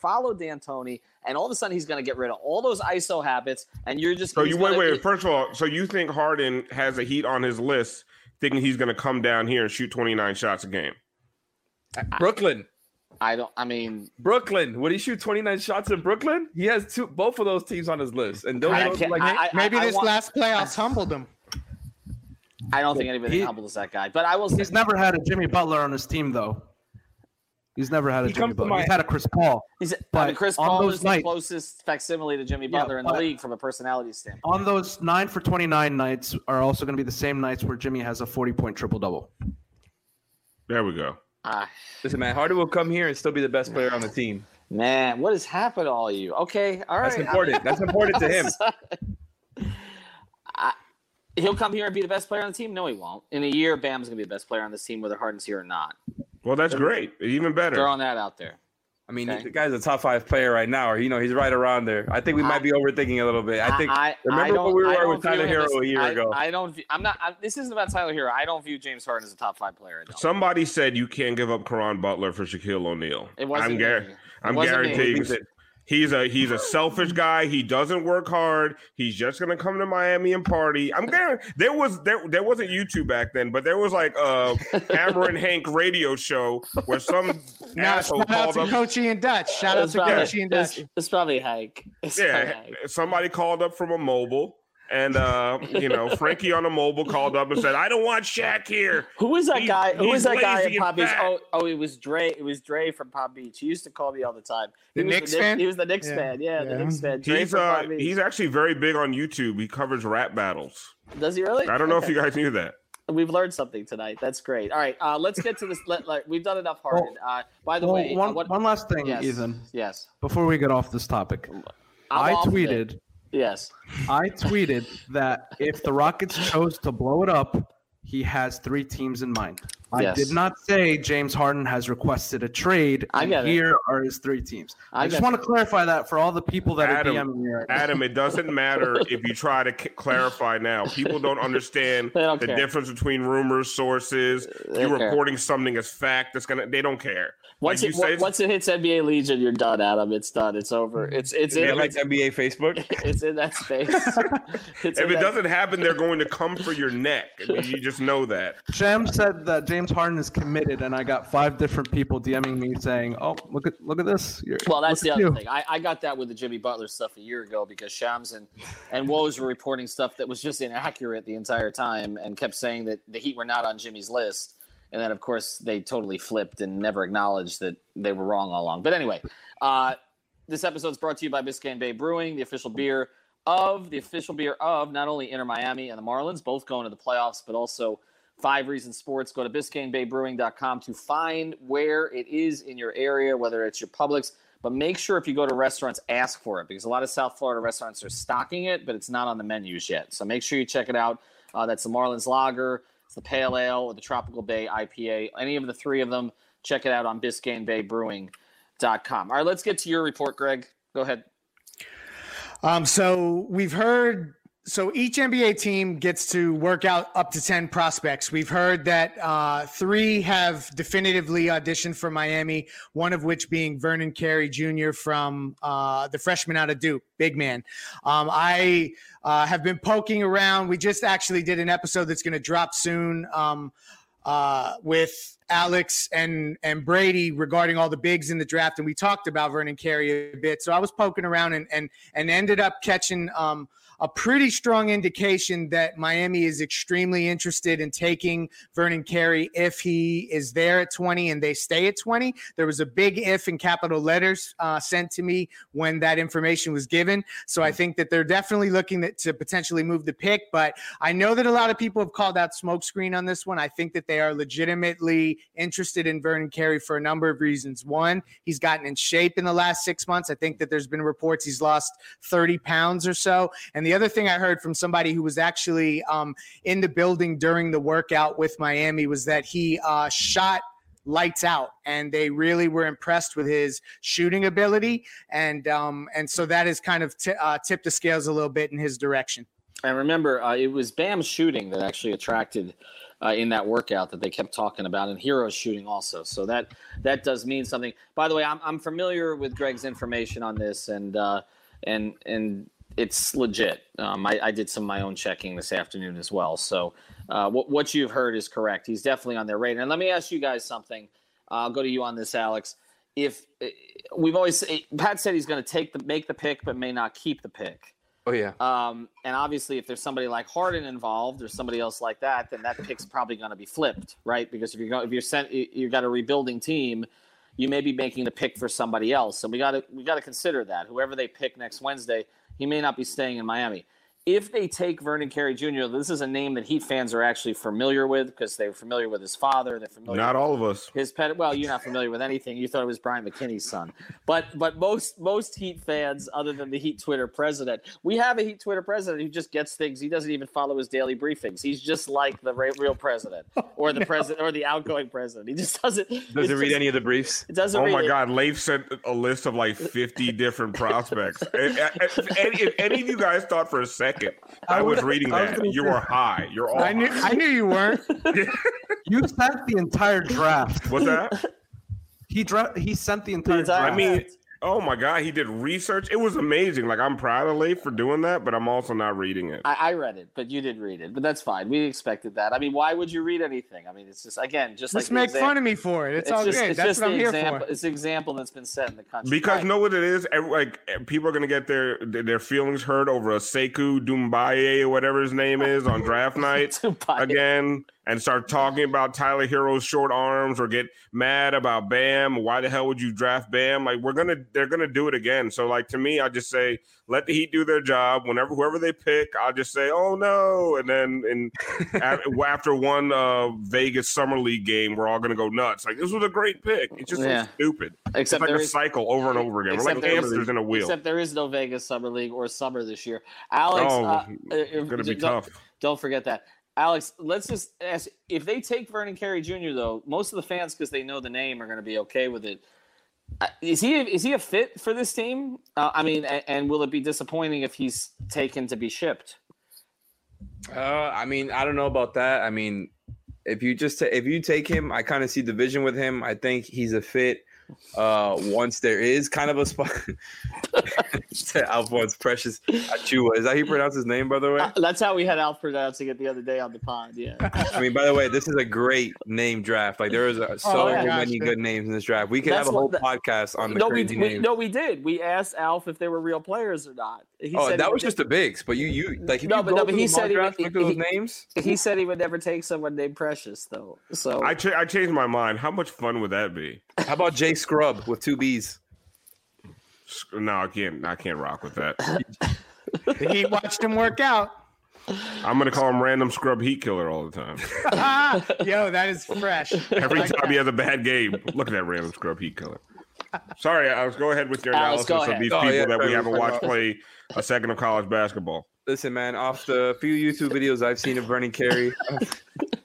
[0.00, 2.80] Followed D'Antoni, and all of a sudden he's going to get rid of all those
[2.80, 5.02] ISO habits, and you're just So you wait, gonna- wait.
[5.02, 8.04] First of all, so you think Harden has a heat on his list,
[8.40, 10.94] thinking he's going to come down here and shoot 29 shots a game?
[12.18, 12.66] Brooklyn.
[13.20, 13.50] I don't.
[13.56, 14.80] I mean, Brooklyn.
[14.80, 16.48] Would he shoot 29 shots in Brooklyn?
[16.54, 18.44] He has two both of those teams on his list.
[18.46, 21.12] And those I are can't- like I- I- maybe I this want- last playoffs humbled
[21.12, 21.26] him.
[22.72, 24.08] I don't think anybody He- humbles that guy.
[24.08, 24.48] But I will.
[24.48, 26.62] He's never had a Jimmy Butler on his team though.
[27.80, 28.78] He's never had a He Jimmy comes to Butler.
[28.80, 29.64] He's had a Chris Paul.
[29.78, 32.80] He's, I mean, Chris on Paul those is the nights- closest facsimile to Jimmy Yeah,
[32.80, 34.42] Butler in the league from a personality standpoint.
[34.44, 37.64] On those nine for twenty nine nights are also going to be the same nights
[37.64, 39.30] where Jimmy has a forty point triple double.
[40.68, 41.16] There we go.
[41.46, 41.70] Ah,
[42.04, 44.44] listen, man, Harden will come here and still be the best player on the team.
[44.68, 46.34] man, what has happened to all of you?
[46.34, 47.08] Okay, all right.
[47.16, 47.64] That's important.
[47.64, 48.46] That's important to him.
[50.54, 50.72] I,
[51.36, 52.74] he'll come here and be the best player on the team.
[52.74, 53.24] No, he won't.
[53.30, 55.58] In a year, Bam's gonna be the best player on this team, whether Harden's here
[55.58, 55.96] or not.
[56.44, 57.12] Well, that's great.
[57.20, 57.76] Even better.
[57.76, 58.54] Throwing that out there.
[59.08, 59.42] I mean, Okay.
[59.42, 62.06] the guy's a top five player right now, or you know, he's right around there.
[62.12, 63.58] I think we might be overthinking a little bit.
[63.60, 66.10] I think I, remember don't, where we were with Tyler Herro as- a year I,
[66.10, 66.32] ago.
[66.32, 66.80] I don't.
[66.88, 67.18] I'm not.
[67.20, 68.30] I, this isn't about Tyler Herro.
[68.30, 70.04] I don't view James Harden as a top five player.
[70.08, 70.12] I.
[70.16, 73.28] Somebody said you can't give up Caron Butler for Shaquille O'Neal.
[73.36, 73.82] It wasn't I'm, me.
[73.82, 74.88] gar- It I'm wasn't me.
[74.94, 75.38] guaranteeing
[75.90, 77.44] he's a he's a selfish guy.
[77.46, 78.76] He doesn't work hard.
[78.94, 80.94] He's just gonna come to Miami and party.
[80.94, 84.56] I'm guaranteeing there was there there wasn't YouTube back then, but there was like a
[84.94, 87.40] Hammer and Hank radio show where some
[87.74, 88.68] Now, asshole shout out called to up.
[88.70, 89.52] Coachy and Dutch.
[89.58, 90.80] Shout out to probably, Coachy and Dutch.
[90.96, 91.84] it's probably Hank.
[92.02, 92.76] It's probably Yeah, Hank.
[92.86, 94.56] somebody called up from a mobile.
[94.92, 98.24] And uh, you know, Frankie on a mobile called up and said, "I don't want
[98.24, 99.94] Shaq here." Who is that He's- guy?
[99.94, 101.08] Who is that guy in Palm Beach?
[101.20, 102.28] Oh, oh, it was Dre.
[102.30, 103.60] It was Dre from Palm Beach.
[103.60, 104.70] He used to call me all the time.
[104.94, 105.58] He The was Knicks Knick- fan?
[105.60, 106.16] He was the Knicks Yeah.
[106.16, 106.42] fan.
[106.42, 107.20] Yeah, the Knicks fan.
[107.20, 108.00] Dre He's from uh, Palm Beach.
[108.02, 109.60] he's actually very big on YouTube.
[109.60, 110.94] He covers rap battles.
[111.20, 111.68] Does he really?
[111.68, 112.74] I don't know if you guys knew that.
[113.08, 114.18] We've learned something tonight.
[114.20, 114.72] That's great.
[114.72, 115.78] All right, uh, let's get to this.
[115.86, 117.14] Let, let, we've done enough Harden.
[117.24, 120.08] Uh, by the Well, way, uh, one, what, one last thing, yes, Ethan, Yes.
[120.20, 121.48] before we get off this topic.
[121.50, 121.62] I'm
[122.10, 123.00] I off of it.
[123.32, 123.70] Yes.
[124.08, 129.22] I tweeted that if the Rockets chose to blow it up, he has three teams
[129.22, 129.60] in mind.
[129.92, 130.16] I Yes.
[130.16, 133.06] did not say James Harden has requested a trade.
[133.12, 133.50] I and get it.
[133.50, 134.76] Here are his three teams.
[134.92, 137.24] I I, just get want to clarify that for all the people that Adam, are
[137.24, 137.48] DMing me.
[137.50, 137.74] right now.
[137.74, 140.84] Adam, it doesn't matter if you try to c- clarify now.
[140.86, 142.56] People don't understand don't the care.
[142.56, 144.46] difference between rumors, sources.
[144.68, 146.34] They You don't reporting something as fact.
[146.34, 146.66] That's gonna.
[146.66, 147.34] They don't care.
[147.60, 150.12] Once Like it you say- once it hits NBA Legion, you're done, Adam.
[150.12, 150.56] It's done.
[150.56, 151.08] It's over.
[151.08, 152.84] It's it's in that like it's, NBA Facebook?
[153.04, 153.88] it's in that space.
[154.82, 157.26] If it that- doesn't happen, they're going to come for your neck.
[157.48, 158.56] I mean, you just know that.
[158.72, 162.74] Sham said that James Harden is committed, and I got five different people DMing me
[162.78, 165.48] saying, "Oh, look at look at this." You're, Well, that's the other you." thing.
[165.48, 168.46] I, I got that with the Jimmy Butler stuff a year ago because Shams and,
[168.90, 172.84] and Woj were reporting stuff that was just inaccurate the entire time and kept saying
[172.86, 174.56] that the Heat were not on Jimmy's list.
[174.92, 178.64] And then, of course, they totally flipped and never acknowledged that they were wrong all
[178.64, 178.82] along.
[178.82, 179.22] But anyway,
[179.62, 179.94] uh,
[180.48, 183.10] this episode is brought to you by Biscayne Bay Brewing, the official beer
[183.46, 186.90] of the official beer of not only Inter Miami and the Marlins, both going to
[186.90, 188.00] the playoffs, but also
[188.40, 189.32] Five Reasons Sports.
[189.32, 194.32] Go to BiscayneBayBrewing.com to find where it is in your area, whether it's your Publix.
[194.62, 197.10] But make sure if you go to restaurants, ask for it because a lot of
[197.10, 200.12] South Florida restaurants are stocking it, but it's not on the menus yet.
[200.12, 201.22] So make sure you check it out.
[201.54, 205.30] Uh, that's the Marlins Lager, it's the Pale Ale, or the Tropical Bay IPA.
[205.38, 206.30] Any of the three of them,
[206.62, 209.30] check it out on BiscayneBayBrewing.com.
[209.30, 210.68] All right, let's get to your report, Greg.
[210.94, 211.24] Go ahead.
[212.62, 214.34] Um, so we've heard.
[214.70, 218.30] So each NBA team gets to work out up to ten prospects.
[218.30, 222.68] We've heard that uh, three have definitively auditioned for Miami.
[222.92, 224.92] One of which being Vernon Carey Jr.
[224.92, 227.64] from uh, the freshman out of Duke, big man.
[228.04, 228.92] Um, I
[229.24, 230.68] uh, have been poking around.
[230.68, 233.26] We just actually did an episode that's going to drop soon.
[233.34, 233.72] Um,
[234.24, 238.94] uh, with Alex and and Brady regarding all the bigs in the draft, and we
[238.94, 240.62] talked about Vernon Carey a bit.
[240.62, 243.66] So I was poking around and and and ended up catching um,
[244.00, 250.28] a pretty strong indication that Miami is extremely interested in taking Vernon Carey if he
[250.32, 252.34] is there at 20 and they stay at 20.
[252.56, 256.72] There was a big if in capital letters uh, sent to me when that information
[256.72, 257.24] was given.
[257.46, 260.42] So I think that they're definitely looking to potentially move the pick.
[260.52, 263.58] But I know that a lot of people have called out smokescreen on this one.
[263.58, 267.84] I think that they are legitimately interested in Vernon Carey for a number of reasons.
[267.84, 270.30] One, he's gotten in shape in the last six months.
[270.30, 271.92] I think that there's been reports he's lost
[272.24, 273.50] 30 pounds or so.
[273.74, 277.38] And the other thing I heard from somebody who was actually um, in the building
[277.38, 280.62] during the workout with Miami was that he uh, shot
[281.06, 286.44] lights out and they really were impressed with his shooting ability and um and so
[286.44, 289.46] that has kind of t- uh, tipped the scales a little bit in his direction
[289.82, 292.74] And remember, uh, it was Bam's shooting that actually attracted
[293.22, 296.22] uh, in that workout that they kept talking about, and Herro's shooting also.
[296.22, 296.72] So that
[297.02, 297.92] that does mean something.
[298.14, 301.42] By the way, I'm, I'm familiar with Greg's information on this, and uh,
[301.84, 303.82] and and it's legit.
[303.98, 306.56] Um, I, I did some of my own checking this afternoon as well.
[306.56, 306.94] So
[307.28, 308.86] uh, what what you've heard is correct.
[308.86, 309.82] He's definitely on their radar.
[309.82, 311.08] And let me ask you guys something.
[311.50, 312.76] Uh, I'll go to you on this, Alex.
[313.16, 313.66] If uh,
[314.16, 314.64] we've always
[314.96, 317.48] Pat said he's going to take the make the pick, but may not keep the
[317.48, 317.94] pick.
[318.26, 318.52] Oh yeah.
[318.60, 322.62] Um, and obviously, if there's somebody like Harden involved or somebody else like that, then
[322.62, 324.50] that pick's probably going to be flipped, right?
[324.50, 327.06] Because if you're go, if you're sent, you've got a rebuilding team,
[327.56, 329.38] you may be making the pick for somebody else.
[329.38, 330.86] So we got to we got to consider that.
[330.86, 332.26] Whoever they pick next Wednesday,
[332.60, 333.86] he may not be staying in Miami.
[334.26, 337.54] If they take Vernon Carey Jr., this is a name that Heat fans are actually
[337.54, 339.78] familiar with because they're familiar with his father.
[339.78, 340.20] They're familiar.
[340.20, 340.90] Not all of us.
[340.92, 341.34] His pet.
[341.38, 342.58] Well, you're not familiar with anything.
[342.58, 343.94] You thought it was Bryant McKinnie's son,
[344.26, 348.42] but but most most Heat fans, other than the Heat Twitter president, we have a
[348.42, 349.98] Heat Twitter president who just gets things.
[349.98, 351.62] He doesn't even follow his daily briefings.
[351.62, 355.48] He's just like the real president or the president or the outgoing president.
[355.48, 357.46] He just doesn't Doesn't read just, any of the briefs.
[357.48, 357.80] It doesn't.
[357.80, 358.08] Oh my it.
[358.08, 361.42] God, Leif sent a list of like 50 different prospects.
[361.54, 364.19] if, if any, if any of you guys thought for a second
[364.68, 366.48] I was reading I was that, gonna you were high.
[366.52, 367.30] You're all I knew high.
[367.30, 368.00] I knew you weren't.
[369.06, 370.88] You sent the entire draft.
[370.88, 371.44] What's that?
[372.28, 373.92] He dra- he sent the entire, entire draft.
[373.92, 374.24] I mean,
[374.62, 376.08] oh my God, he did research.
[376.10, 376.86] It was amazing.
[376.86, 379.62] Like, I'm proud of Leif for doing that, but I'm also not reading it.
[379.64, 381.14] I, I read it, but you didn't read it.
[381.14, 381.68] But that's fine.
[381.68, 382.52] We expected that.
[382.52, 383.86] I mean, why would you read anything?
[383.88, 386.08] I mean, it's just again, just like Just the make exam- fun of me for
[386.08, 386.16] it.
[386.16, 386.70] It's, all just, good.
[386.70, 387.66] It's That's just what I'm the here example.
[387.66, 387.72] for.
[387.72, 389.30] It's an example that's been set in the country.
[389.30, 389.66] Because Right.
[389.66, 390.26] know what it is?
[390.48, 395.22] Like people are gonna get their their feelings hurt over a Sekou Doumbouya or whatever
[395.22, 400.58] his name is on draft night again, and start talking about Tyler Herro's short arms
[400.58, 402.42] or get mad about Bam.
[402.42, 403.84] Why the hell would you draft Bam?
[403.84, 405.50] Like we're gonna they're gonna do it again.
[405.50, 408.22] So like to me, I just say let the Heat do their job.
[408.26, 412.02] Whenever whoever they pick, I'll just say oh no, and then and
[412.42, 415.84] after one uh, Vegas summer league game, we're all gonna go nuts.
[415.84, 416.90] Like this was a great pick.
[416.96, 417.46] It's just Yeah.
[417.54, 417.94] stupid.
[418.14, 419.76] Except it's like a is- cycle over and over again.
[419.78, 420.82] We're like there is- hamsters in a wheel.
[420.82, 423.22] Except there is no Vegas Summer League or summer this year.
[423.52, 425.48] Alex, oh, uh, it's uh, gonna be don't- tough.
[425.80, 426.42] Don't forget that.
[426.80, 429.74] Alex, let's just ask if they take Vernon Carey Jr.
[429.74, 432.28] though, most of the fans because they know the name are going to be okay
[432.28, 432.64] with it.
[433.38, 435.58] Uh, he is he a fit for this team?
[435.76, 439.36] Uh, I mean, and, and will it be disappointing if he's taken to be shipped?
[440.74, 442.40] Uh, I mean, I don't know about that.
[442.40, 442.88] I mean,
[443.44, 446.22] if you just if you take him, I kind of see the vision with him.
[446.22, 447.44] I think he's a fit.
[447.96, 449.90] Uh, once there is kind of a spot.
[451.68, 453.36] Alphonse Precious Achiuwa.
[453.36, 454.60] Is that how you pronounce his name, by the way?
[454.60, 457.12] Uh, that's how we had Alf pronouncing it the other day on the pod.
[457.14, 457.34] Yeah.
[457.72, 460.00] I mean, by the way, this is a great name draft.
[460.00, 461.04] Like there is a, so Oh, yeah.
[461.04, 462.30] many Gosh, good names in this draft.
[462.30, 464.42] We could That's have a whole what- podcast on the no, crazy we names.
[464.42, 465.02] no we did.
[465.04, 467.24] We asked Alf if they were real players or not.
[467.42, 469.48] He oh, said that he was would- just the bigs, but you you like if
[469.48, 471.46] No, you but no, but he said mock he draft, would- look those he- names.
[471.54, 473.98] He said he would never take someone named Precious though.
[474.12, 475.58] So I cha- I changed my mind.
[475.58, 476.82] How much fun would that be?
[476.98, 478.78] How about Jay Scrubb with two B's?
[480.32, 481.06] No, I can't.
[481.06, 481.96] I can't rock with that.
[483.30, 484.50] he watched him work out.
[485.44, 487.56] I'm gonna call him random scrub heat killer all the time.
[488.66, 489.72] Yo, that is fresh.
[489.92, 492.80] Every Like time he has a bad game, look at that random scrub heat killer.
[493.58, 495.86] Sorry, I was Go ahead with your Alex, analysis go of these Oh, people yeah,
[495.86, 496.98] that we haven't watched play
[497.36, 498.66] a second of college basketball.
[498.86, 501.92] Listen, man, off the few YouTube videos I've seen of Vernon Carey,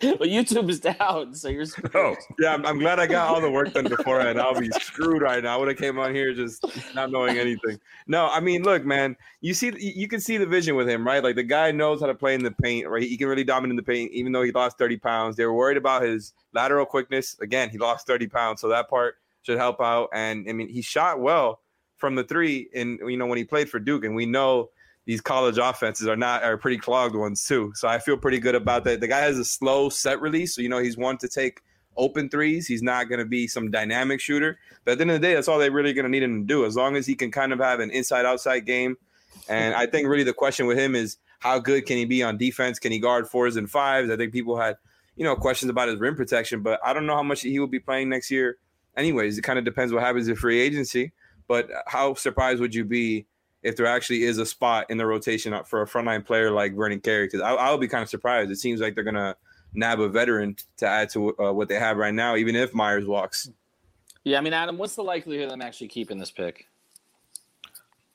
[0.04, 1.96] well, YouTube is down, so you're screwed.
[1.96, 4.40] Oh, yeah, I'm, I'm glad I got all the work done beforehand.
[4.40, 5.56] I'll be screwed right now.
[5.56, 7.80] I would have came on here just not knowing anything.
[8.08, 11.08] No, I mean, look, man, you see, you you can see the vision with him,
[11.08, 11.24] right?
[11.24, 13.02] Like the guy knows how to play in the paint, right?
[13.02, 15.36] He can really dominate in the paint, even though he lost 30 pounds.
[15.38, 17.36] They were worried about his lateral quickness.
[17.42, 20.10] Again, he lost 30 pounds, so that part should help out.
[20.14, 21.62] And I mean, he shot well
[21.98, 24.70] from the three, and you know when he played for Duke, and we know
[25.06, 27.72] these college offenses are not are pretty clogged ones too.
[27.76, 29.00] So I feel pretty good about that.
[29.00, 31.62] The guy has a slow set release, so you know he's one to take
[31.98, 32.68] open threes.
[32.68, 34.60] He's not going to be some dynamic shooter.
[34.84, 36.42] But at the end of the day, that's all they're really going to need him
[36.42, 36.66] to do.
[36.66, 38.98] As long as he can kind of have an inside outside game.
[39.48, 42.38] And I think really the question with him is how good can he be on
[42.38, 42.80] defense?
[42.80, 44.10] Can he guard fours and fives?
[44.10, 44.78] I think people had,
[45.16, 47.68] you know, questions about his rim protection, but I don't know how much he will
[47.68, 48.58] be playing next year.
[48.98, 51.12] Anyways, it kind of depends what happens in free agency.
[51.48, 53.26] But how surprised would you be
[53.64, 57.00] if there actually is a spot in the rotation for a frontline player like Vernon
[57.00, 57.28] Carey?
[57.28, 58.52] Because I, I'll be kind of surprised.
[58.52, 59.36] It seems like they're gonna
[59.74, 63.06] nab a veteran to add to uh, what they have right now, even if Myers
[63.06, 63.50] walks.
[64.24, 66.68] Yeah, I mean, Adam, what's the likelihood of them actually keeping this pick?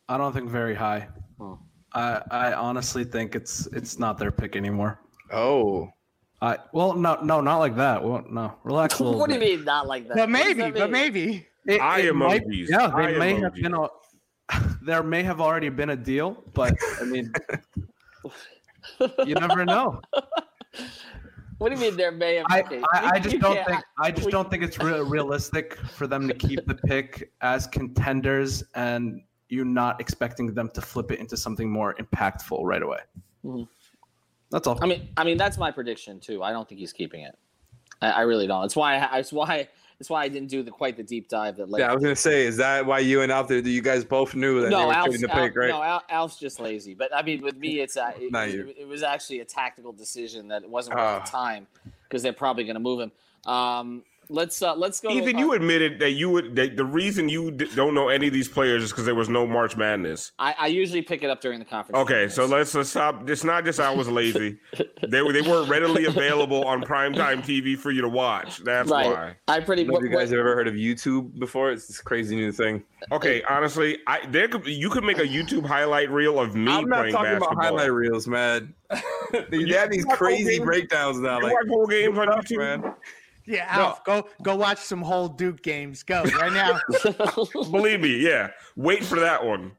[0.09, 1.09] I don't think very high.
[1.41, 1.59] Oh.
[1.93, 5.01] I I honestly think it's it's not their pick anymore.
[5.33, 5.93] Oh,
[6.43, 8.03] I well no no not like that.
[8.03, 9.21] Well no relax a little.
[9.21, 10.17] what do you mean, not like that?
[10.17, 11.47] But maybe, that but maybe.
[11.67, 12.67] It- I it might- emojis.
[12.69, 13.63] Yeah, I they may have emojis.
[13.63, 13.89] been a.
[14.83, 17.33] There may have already been a deal, but I mean,
[19.27, 20.01] you never know.
[21.59, 22.47] What do you mean there may have?
[22.49, 22.61] I,
[22.95, 26.07] I, I just don't can't- think I just we- don't think it's re- realistic for
[26.07, 29.21] them to keep the pick as contenders and
[29.51, 33.01] you're not expecting them to flip it into something more impactful right away.
[33.45, 33.69] Mhm.
[34.51, 34.79] That's all.
[34.81, 36.43] I mean, I mean that's my prediction too.
[36.43, 37.37] I don't think he's keeping it.
[38.01, 38.65] I, I really don't.
[38.65, 38.97] It's why.
[38.97, 39.69] I, it's why.
[40.01, 41.69] It's why I didn't do the quite the deep dive that.
[41.79, 41.91] yeah.
[41.91, 43.59] I was gonna say, is that why you and out there?
[43.59, 45.69] You guys both knew that they no, were Alf's, the pick, right?
[45.69, 46.95] no, Al, Alf's just lazy.
[46.95, 50.49] But I mean, with me, it's uh, it, it, it was actually a tactical decision
[50.49, 51.19] that it wasn't worth Ah.
[51.23, 51.67] the time
[52.05, 53.13] because they're probably going to move him.
[53.45, 55.11] Um, let's uh, let's go.
[55.11, 58.29] Ethan, to, you admitted that you would that the reason you d- don't know any
[58.29, 60.33] of these players is because there was no March Madness.
[60.39, 61.99] I, I usually pick it up during the conference.
[61.99, 63.29] Okay, so let's, let's stop.
[63.29, 64.59] It's not just I was lazy.
[65.09, 68.59] they were they weren't readily available on primetime TV for you to watch.
[68.59, 69.07] That's right.
[69.07, 69.37] why.
[69.49, 69.85] I pretty.
[69.85, 71.73] Have you guys have ever heard of YouTube before?
[71.73, 72.83] It's this crazy new thing.
[73.13, 76.89] Okay, honestly, I there could you could make a YouTube highlight reel of me I'm
[76.89, 77.53] not playing talking basketball.
[77.53, 78.75] about highlight reels, man.
[79.51, 81.39] they they have these crazy breakdowns now.
[81.39, 82.59] You Like watch whole games on YouTube?
[82.59, 82.95] man.
[83.47, 86.03] Yeah, Alf, go go watch some whole Duke games.
[86.03, 86.79] Go right now.
[87.71, 88.51] Believe me, yeah.
[88.77, 89.73] Wait for that one.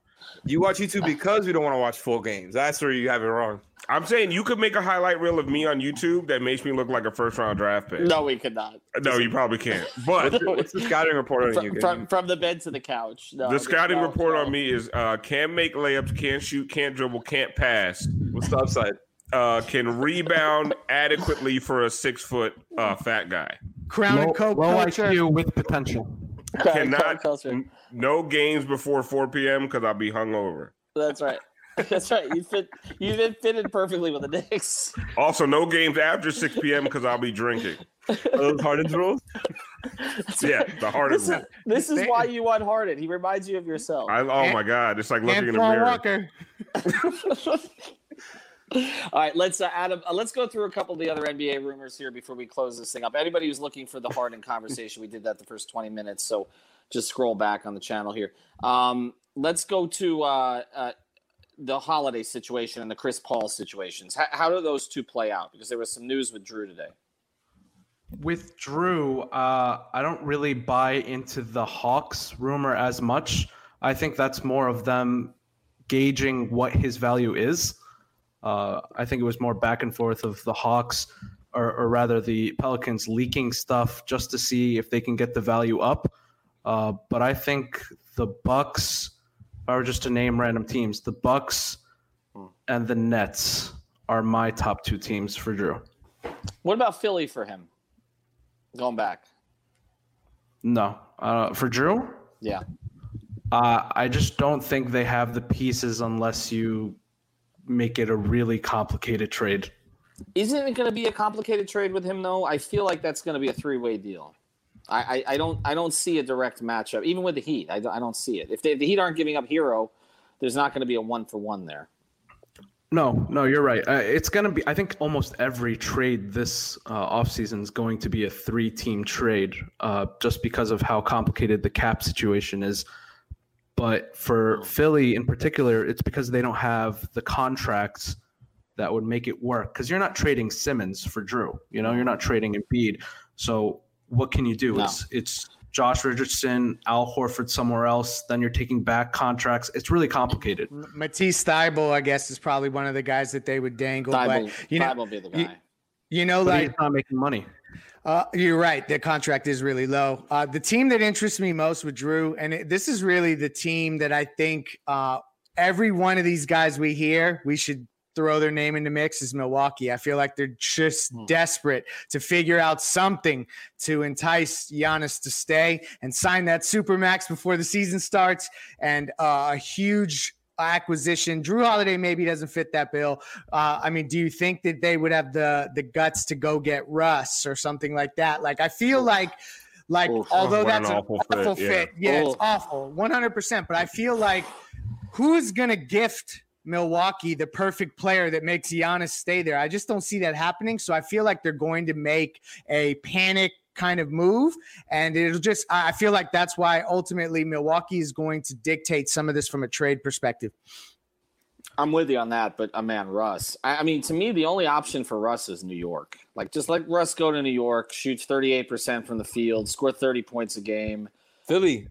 [0.45, 2.53] You watch YouTube because we don't want to watch full games.
[2.53, 3.61] That's where you have it wrong.
[3.89, 6.71] I'm saying you could make a highlight reel of me on YouTube that makes me
[6.71, 8.01] look like a first round draft pick.
[8.01, 8.79] No, we could not.
[9.01, 9.87] No, you probably can't.
[10.05, 11.71] But What's the scouting report on you?
[11.71, 13.33] From, from, from the bed to the couch.
[13.33, 14.41] No, the scouting no, report no.
[14.41, 18.57] on me is uh, can't make layups, can't shoot, can't dribble, can't pass, What's the
[18.57, 18.93] upside?
[19.33, 23.57] Uh, can rebound adequately for a six foot uh, fat guy.
[23.87, 25.03] Crown Low, and Coke low culture.
[25.11, 26.07] IQ with potential.
[26.63, 29.63] Cannot n- no games before 4 p.m.
[29.63, 30.69] because I'll be hungover.
[30.95, 31.39] That's right.
[31.89, 32.27] That's right.
[32.35, 32.69] You fit.
[32.99, 34.93] You fit fitted perfectly with the Knicks.
[35.17, 36.83] Also, no games after 6 p.m.
[36.83, 37.77] because I'll be drinking.
[38.09, 39.21] Are those Harden's rules?
[40.41, 42.97] Yeah, the hardest This is this is why you want Harden.
[42.97, 44.09] He reminds you of yourself.
[44.09, 45.85] I, oh my God, it's like looking in a mirror.
[45.85, 46.29] Walker.
[48.73, 48.81] All
[49.13, 50.01] right, let's uh, Adam.
[50.07, 52.77] Uh, let's go through a couple of the other NBA rumors here before we close
[52.77, 53.15] this thing up.
[53.17, 56.23] Anybody who's looking for the Harden conversation, we did that the first twenty minutes.
[56.23, 56.47] So
[56.91, 58.31] just scroll back on the channel here.
[58.63, 60.91] Um, let's go to uh, uh,
[61.57, 64.15] the Holiday situation and the Chris Paul situations.
[64.15, 65.51] How, how do those two play out?
[65.51, 66.89] Because there was some news with Jrue today.
[68.19, 73.47] With Jrue, uh, I don't really buy into the Hawks rumor as much.
[73.81, 75.33] I think that's more of them
[75.87, 77.75] gauging what his value is.
[78.43, 81.07] Uh, I think it was more back and forth of the Hawks,
[81.53, 85.41] or, or rather the Pelicans leaking stuff just to see if they can get the
[85.41, 86.11] value up.
[86.65, 87.81] Uh, but I think
[88.15, 89.11] the Bucks,
[89.61, 91.77] if I were just to name random teams, the Bucks
[92.67, 93.73] and the Nets
[94.09, 95.81] are my top two teams for Jrue.
[96.63, 97.67] What about Philly for him?
[98.77, 99.25] Going back,
[100.63, 102.61] No, uh, for Jrue, yeah.
[103.51, 106.95] uh, I just don't think they have the pieces unless you
[107.71, 109.71] make it a really complicated trade.
[110.35, 112.45] Isn't it going to be a complicated trade with him though?
[112.45, 114.35] I feel like that's going to be a three-way deal.
[114.87, 117.69] I, I, I don't I don't see a direct matchup even with the Heat.
[117.69, 118.51] I, don't- I don't see it.
[118.51, 119.89] If, they, if the Heat aren't giving up Herro,
[120.39, 121.87] there's not going to be a one for one there.
[122.93, 123.87] No, no, you're right.
[123.87, 127.99] Uh, it's going to be, I think almost every trade this uh, offseason is going
[127.99, 132.63] to be a three team trade uh, just because of how complicated the cap situation
[132.63, 132.83] is.
[133.81, 134.63] But for oh.
[134.63, 138.15] Philly in particular, it's because they don't have the contracts
[138.77, 139.73] that would make it work.
[139.73, 141.57] Because you're not trading Simmons for Jrue.
[141.71, 143.01] You know, you're not trading Embiid.
[143.37, 144.75] So what can you do?
[144.75, 144.83] No.
[144.83, 148.21] It's it's Josh Richardson, Al Horford somewhere else.
[148.29, 149.71] Then you're taking back contracts.
[149.73, 150.67] It's really complicated.
[150.93, 154.13] Matisse Thybulle, I guess, is probably one of the guys that they would dangle.
[154.13, 155.57] Thybulle, but you know, will be the you- guy.
[156.11, 157.47] you know, But like he's not making money.
[158.03, 158.87] Uh, you're right.
[158.87, 160.25] The contract is really low.
[160.31, 163.49] Uh, the team that interests me most with Jrue, and it, this is really the
[163.49, 165.19] team that I think uh,
[165.55, 169.21] every one of these guys we hear, we should throw their name in the mix
[169.21, 169.91] is Milwaukee.
[169.91, 171.25] I feel like they're just Hmm.
[171.27, 173.45] desperate to figure out something
[173.83, 178.49] to entice Giannis to stay and sign that super max before the season starts,
[178.79, 181.43] and uh, a huge acquisition.
[181.43, 183.21] Jrue Holiday maybe doesn't fit that bill.
[183.51, 186.59] Uh, I mean, do you think that they would have the the guts to go
[186.59, 188.41] get Russ or something like that?
[188.41, 189.31] Like, I feel like,
[189.89, 190.27] like Oof.
[190.31, 192.11] although What an that's an awful awful, fit, fit, yeah.
[192.11, 193.67] yeah, it's awful, one hundred percent.
[193.67, 194.45] But I feel like
[195.11, 199.57] who's gonna gift Milwaukee the perfect player that makes Giannis stay there?
[199.57, 200.77] I just don't see that happening.
[200.77, 202.39] So I feel like they're going to make
[202.69, 203.51] a panic
[203.81, 204.53] kind of move
[204.91, 209.09] and it'll just i I feel like that's why ultimately milwaukee is going to dictate
[209.09, 210.51] some of this from a trade perspective
[211.77, 213.55] I'm with you on that, but uh, man, Russ.
[213.63, 216.17] I, I mean, to me, the only option for Russ is New York.
[216.35, 220.21] Like, just let Russ go to New York, shoots 38% from the field, score 30
[220.21, 221.09] points a game.
[221.47, 221.87] Philly.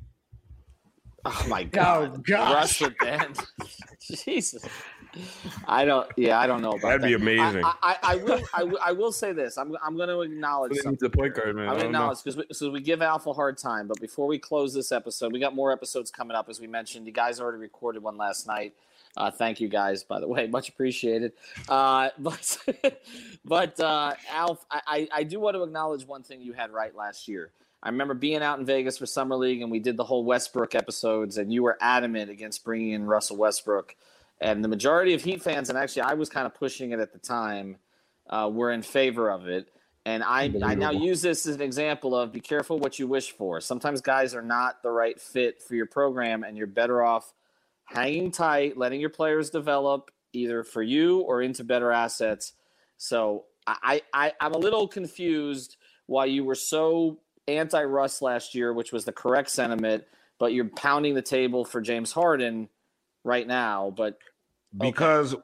[1.24, 2.54] Oh my god, gosh.
[2.54, 3.34] Russ with Ben.
[4.00, 4.64] Jesus.
[5.68, 6.10] I don't.
[6.16, 7.64] Yeah, I don't know about That'd be amazing.
[7.64, 8.40] I, I, I will.
[8.54, 9.58] I, will- I will say this.
[9.58, 9.76] I'm.
[9.82, 11.68] I'm going to acknowledge needs point guard, man.
[11.68, 13.86] I'm going to acknowledge because we, so we give Alf a hard time.
[13.88, 16.48] But before we close this episode, we got more episodes coming up.
[16.48, 18.74] As we mentioned, you guys already recorded one last night.
[19.16, 21.32] Uh, thank you guys, by the way, much appreciated.
[21.68, 22.58] Uh, but
[23.44, 26.94] but uh, Alf, I, I, I do want to acknowledge one thing you had right
[26.94, 27.50] last year.
[27.82, 30.74] I remember being out in Vegas for Summer League, and we did the whole Westbrook
[30.74, 33.96] episodes, and you were adamant against bringing in Russell Westbrook.
[34.40, 37.12] And the majority of Heat fans, and actually I was kind of pushing it at
[37.12, 37.76] the time,
[38.28, 39.68] uh, were in favor of it.
[40.06, 43.32] And I, I now use this as an example of be careful what you wish
[43.32, 43.60] for.
[43.60, 47.34] Sometimes guys are not the right fit for your program, and you're better off
[47.84, 52.54] hanging tight, letting your players develop either for you or into better assets.
[52.96, 55.76] So I, I I'm a little confused
[56.06, 60.04] why you were so anti Russ last year, which was the correct sentiment,
[60.38, 62.68] but you're pounding the table for James Harden
[63.24, 63.92] right now.
[63.94, 64.18] But
[64.78, 64.90] okay.
[64.90, 65.34] because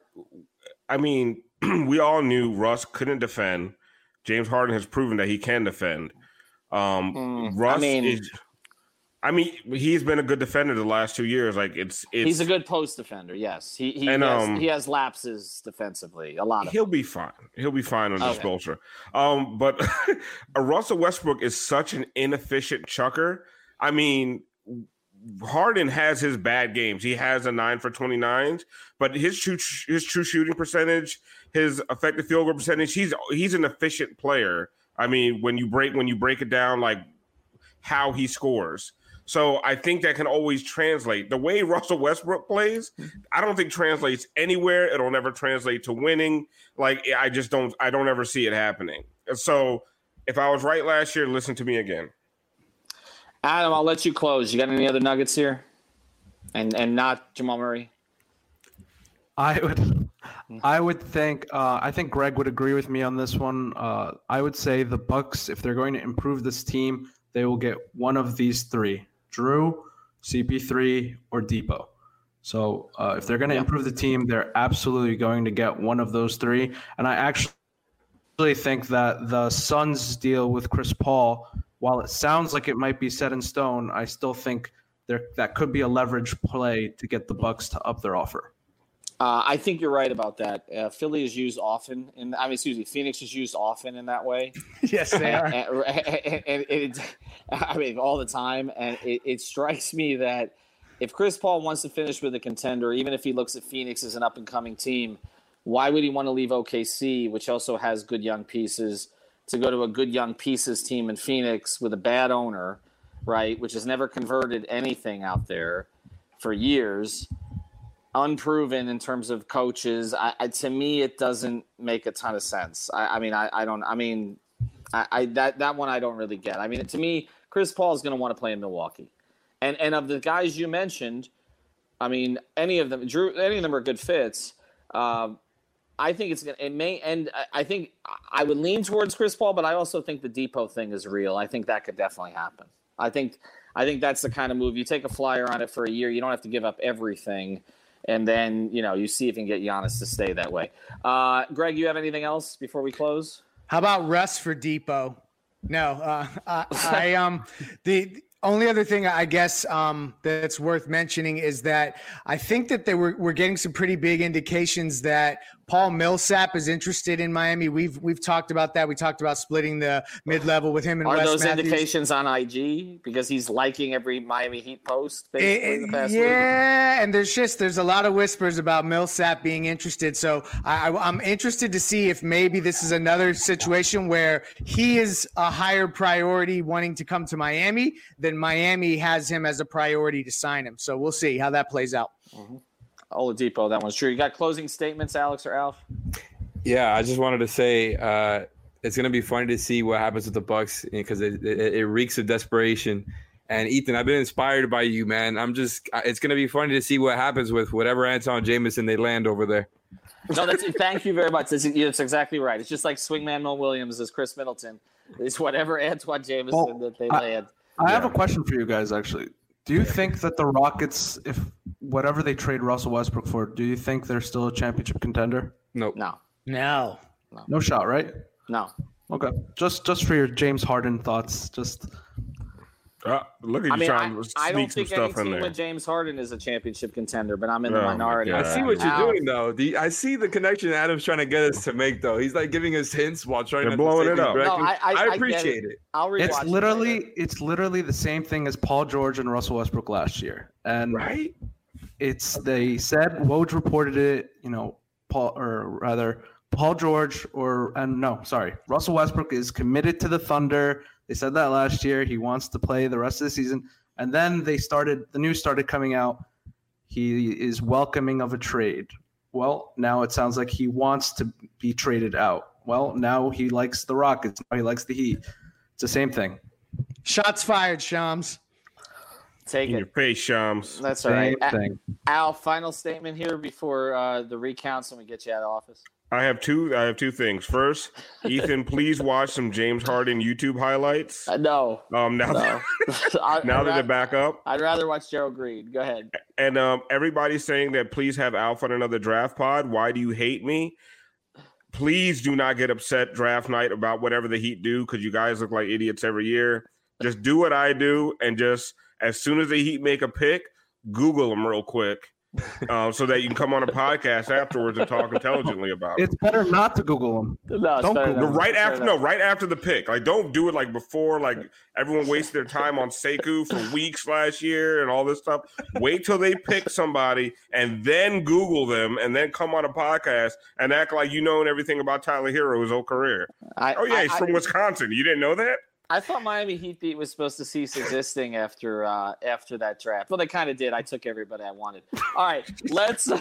[0.89, 1.43] I mean,
[1.87, 3.75] we all knew Russ couldn't defend.
[4.25, 6.13] James Harden has proven that he can defend.
[6.73, 8.31] Um, mm, Russ I mean, is
[9.27, 11.57] I mean, he's been a good defender the last two years.
[11.57, 13.35] Like it's, it's he's a good post defender.
[13.35, 16.37] Yes, he he, and, has, um, he has lapses defensively.
[16.37, 16.93] A lot of he'll them.
[16.93, 17.33] be fine.
[17.57, 18.39] He'll be fine under okay.
[18.39, 18.77] Spoelstra.
[19.15, 19.85] Um, but
[20.57, 23.47] Russell Westbrook is such an inefficient chucker.
[23.81, 24.45] I mean,
[25.43, 27.03] Harden has his bad games.
[27.03, 28.63] He has a nine for 29s,
[28.99, 29.59] but his true
[29.89, 31.21] his true shooting percentage,
[31.53, 34.71] his effective field goal percentage, he's he's an efficient player.
[34.97, 36.99] I mean, when you break when you break it down, like
[37.81, 38.93] how he scores.
[39.27, 41.31] So I think that can always translate.
[41.31, 42.93] The way Russell Westbrook plays,
[43.33, 44.93] I don't think translates anywhere.
[44.93, 46.47] It'll never translate to winning.
[46.77, 49.03] Like I just don't I don't ever see it happening.
[49.35, 49.83] So
[50.27, 52.11] if I was right last year, listen to me again.
[53.45, 54.53] Adam, I'll let you close.
[54.53, 55.65] You got any other nuggets here?
[56.55, 57.91] And and not Jamal Murray?
[59.37, 60.09] I would
[60.63, 63.73] I would think uh, I think Greg would agree with me on this one.
[63.77, 67.57] Uh, I would say the Bucks, if they're going to improve this team, they will
[67.57, 69.07] get one of these three.
[69.33, 69.77] Jrue,
[70.23, 71.87] CP3, or Dipo.
[72.43, 75.99] So uh, if they're going to improve the team, they're absolutely going to get one
[75.99, 76.73] of those three.
[76.97, 82.69] And I actually think that the Suns deal with Chris Paul, while it sounds like
[82.69, 84.73] it might be set in stone, I still think
[85.07, 88.53] there that could be a leverage play to get the Bucks to up their offer.
[89.19, 90.67] Uh, I think you're right about that.
[90.75, 94.07] Uh, Philly is used often, and I mean, excuse me, Phoenix is used often in
[94.07, 94.53] that way.
[94.83, 95.47] yes, they are.
[95.47, 96.99] And, and, and, it,
[97.51, 98.71] I mean, all the time.
[98.77, 100.53] And it, it, strikes me that
[101.01, 104.05] if Chris Paul wants to finish with a contender, even if he looks at Phoenix
[104.05, 105.17] as an up and coming team,
[105.65, 109.09] why would he want to leave OKC, which also has good young pieces,
[109.49, 112.81] to go to a good young pieces team in Phoenix with a bad owner,
[113.25, 113.59] right?
[113.59, 115.89] Which has never converted anything out there
[116.39, 117.29] for years
[118.17, 120.15] unproven in terms of coaches.
[120.15, 122.91] I, I, to me, it doesn't make a ton of sense.
[122.93, 123.85] I, I mean, I, don't.
[123.85, 124.39] I mean,
[124.93, 126.59] I, that that one I don't really get.
[126.59, 129.11] I mean, to me, Chris Paul is going to want to play in Milwaukee,
[129.61, 131.29] and and of the guys you mentioned,
[132.01, 134.55] I mean, any of them, Jrue, any of them are good fits.
[134.95, 135.39] Um,
[135.99, 136.57] I think it's gonna.
[136.59, 137.31] It may end.
[137.53, 137.93] I think
[138.31, 141.37] I would lean towards Chris Paul, but I also think the Dipo thing is real.
[141.37, 142.67] I think that could definitely happen.
[142.99, 143.39] I think.
[143.75, 145.91] I think that's the kind of move you take a flyer on it for a
[145.91, 146.09] year.
[146.09, 147.63] You don't have to give up everything
[148.07, 150.71] and then you know you see if you can get Giannis to stay that way.
[151.05, 153.43] Uh, Greg, you have anything else before we close?
[153.67, 155.17] How about Russ for Dipo?
[155.69, 157.45] No, uh, I, I um
[157.85, 162.85] the only other thing I guess um, that's worth mentioning is that I think that
[162.85, 165.39] they were we're getting some pretty big indications that
[165.69, 167.69] Paul Millsap is interested in Miami.
[167.69, 168.87] We've we've talked about that.
[168.87, 171.67] We talked about splitting the mid level with him and are those Matthews.
[171.67, 175.29] indications on IG because he's liking every Miami Heat post?
[175.35, 177.03] It, yeah, week.
[177.03, 180.17] and there's just there's a lot of whispers about Millsap being interested.
[180.17, 184.99] So I, I, I'm interested to see if maybe this is another situation where he
[184.99, 189.65] is a higher priority wanting to come to Miami than Miami has him as a
[189.65, 190.77] priority to sign him.
[190.79, 192.13] So we'll see how that plays out.
[192.33, 192.57] Mm-hmm.
[193.13, 194.11] Oladipo, that one's true.
[194.11, 195.77] You got closing statements, Alex or Alf?
[196.65, 198.47] Yeah, I just wanted to say uh,
[198.83, 201.87] it's gonna be funny to see what happens with the Bucks because it, it, it,
[201.87, 203.05] reeks of desperation.
[203.49, 205.39] And Ethan, I've been inspired by you, man.
[205.39, 208.97] I'm just it's gonna be funny to see what happens with whatever Antawn Jamison they
[208.97, 209.69] land over there.
[210.35, 211.51] No, that's thank you very much.
[211.51, 212.59] That's, that's exactly right.
[212.59, 214.81] It's just like Swingman Mo Williams as Khris Middleton.
[215.21, 217.47] It's whatever Antawn Jamison well, that they I, land.
[217.79, 219.29] I have a question for you guys actually.
[219.65, 221.39] Do you think that the Rockets, if
[221.91, 225.55] whatever they trade Russell Westbrook for, do you think they're still a championship contender?
[225.75, 225.97] Nope.
[225.97, 226.19] No.
[226.47, 226.99] No.
[227.33, 227.45] No.
[227.49, 228.15] No shot, right?
[228.49, 228.71] No.
[229.11, 229.29] Okay.
[229.57, 231.89] Just just for your James Harden thoughts, just
[233.07, 235.41] uh, look at you I mean, trying I, to sneak I don't think any team
[235.41, 238.33] with James Harden is a championship contender, but I'm in the oh minority.
[238.33, 239.53] I see what you're doing though.
[239.53, 242.19] The, I see the connection Adam's trying to get us to make though.
[242.19, 244.35] He's like giving us hints while trying They're to blowing it up.
[244.35, 245.73] No, I, I, I appreciate it.
[245.73, 245.79] it.
[245.95, 249.57] I'll rewatch It's literally it it's literally the same thing as Paul George and Russell
[249.57, 251.35] Westbrook last year, and right.
[251.99, 254.31] It's they said Woj reported it.
[254.43, 254.77] You know,
[255.09, 260.19] Paul or rather Paul George or and no, sorry, Russell Westbrook is committed to the
[260.19, 262.05] Thunder they said that last year.
[262.05, 263.69] He wants to play the rest of the season.
[263.99, 266.25] And then they started, the news started coming out.
[266.89, 268.89] He is welcoming of a trade.
[269.33, 272.53] Well, now it sounds like he wants to be traded out.
[272.67, 274.41] well, now he likes the Rockets.
[274.51, 275.19] Now he likes the Heat.
[275.19, 276.39] It's the same thing.
[277.05, 278.41] Shots fired, Shams.
[279.47, 279.79] Take In it.
[279.79, 280.81] your face, Shams.
[280.81, 281.37] That's all right.
[281.41, 281.79] Same A- thing.
[282.09, 285.83] Al, final statement here before uh, the recounts and we get you out of office.
[286.13, 286.77] I have two.
[286.77, 287.45] I have two things.
[287.45, 287.91] First,
[288.25, 291.27] Ethan, please watch some James Harden YouTube highlights.
[291.29, 292.39] Uh, no, Um, now no.
[292.41, 292.63] that
[293.23, 295.71] I, now I'd, that they're back up, I'd rather watch Gerald Green.
[295.73, 296.11] Go ahead.
[296.39, 299.69] and um, everybody's saying that please have Alpha on another draft pod.
[299.69, 300.77] Why do you hate me?
[301.73, 305.41] Please do not get upset draft night about whatever the Heat do because you guys
[305.41, 306.71] look like idiots every year.
[307.03, 310.43] Just do what I do, and just as soon as the Heat make a pick,
[310.93, 311.99] Google them real quick,
[312.69, 316.05] um, so that you can come on a podcast afterwards and talk intelligently about it.
[316.05, 317.39] It's better not to Google them.
[317.49, 319.89] No, it's Don't better go- than- No, right after no, right after the pick.
[319.89, 321.19] Like, don't do it like before.
[321.19, 321.39] Like
[321.79, 325.43] everyone wasted their time on Sekou for weeks last year and all this stuff.
[325.77, 330.33] Wait till they pick somebody and then Google them and then come on a podcast
[330.59, 333.29] and act like you know everything about Tyler Herro his whole career.
[333.57, 334.93] I, Oh yeah, I- he's I- from Wisconsin.
[334.93, 335.57] You didn't know that?
[335.89, 340.11] I thought Miami Heat beat was supposed to cease existing after uh, after that draft.
[340.11, 340.73] Well, they kind of did.
[340.73, 341.85] I took everybody I wanted.
[342.17, 343.09] All right, let's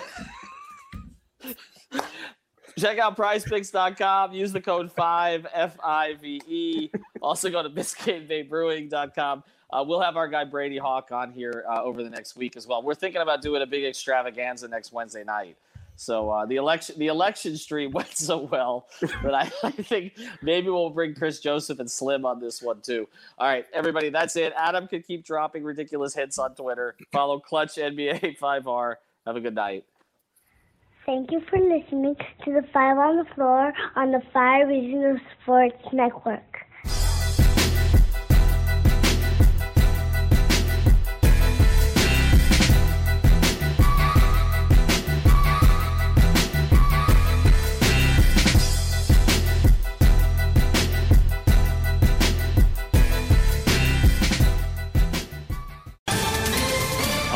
[2.79, 4.33] check out PrizePicks.com.
[4.33, 6.89] Use the code five F I V E.
[7.21, 9.43] Also go to BiscayneBayBrewing.com.
[9.71, 12.65] Uh, we'll have our guy Brady Hawk on here uh, over the next week as
[12.65, 12.81] well.
[12.81, 15.57] We're thinking about doing a big extravaganza next Wednesday night.
[15.95, 18.87] So uh, the election the election stream went so well
[19.23, 23.07] that I, I think maybe we'll bring Chris Joseph and Slim on this one too.
[23.37, 24.53] All right, everybody, that's it.
[24.57, 26.95] Adam could keep dropping ridiculous hints on Twitter.
[27.11, 28.95] Follow Clutch NBA 5R.
[29.25, 29.85] Have a good night.
[31.05, 32.15] Thank you for listening
[32.45, 36.64] to the Five on the Floor on the Five Regional Sports Network.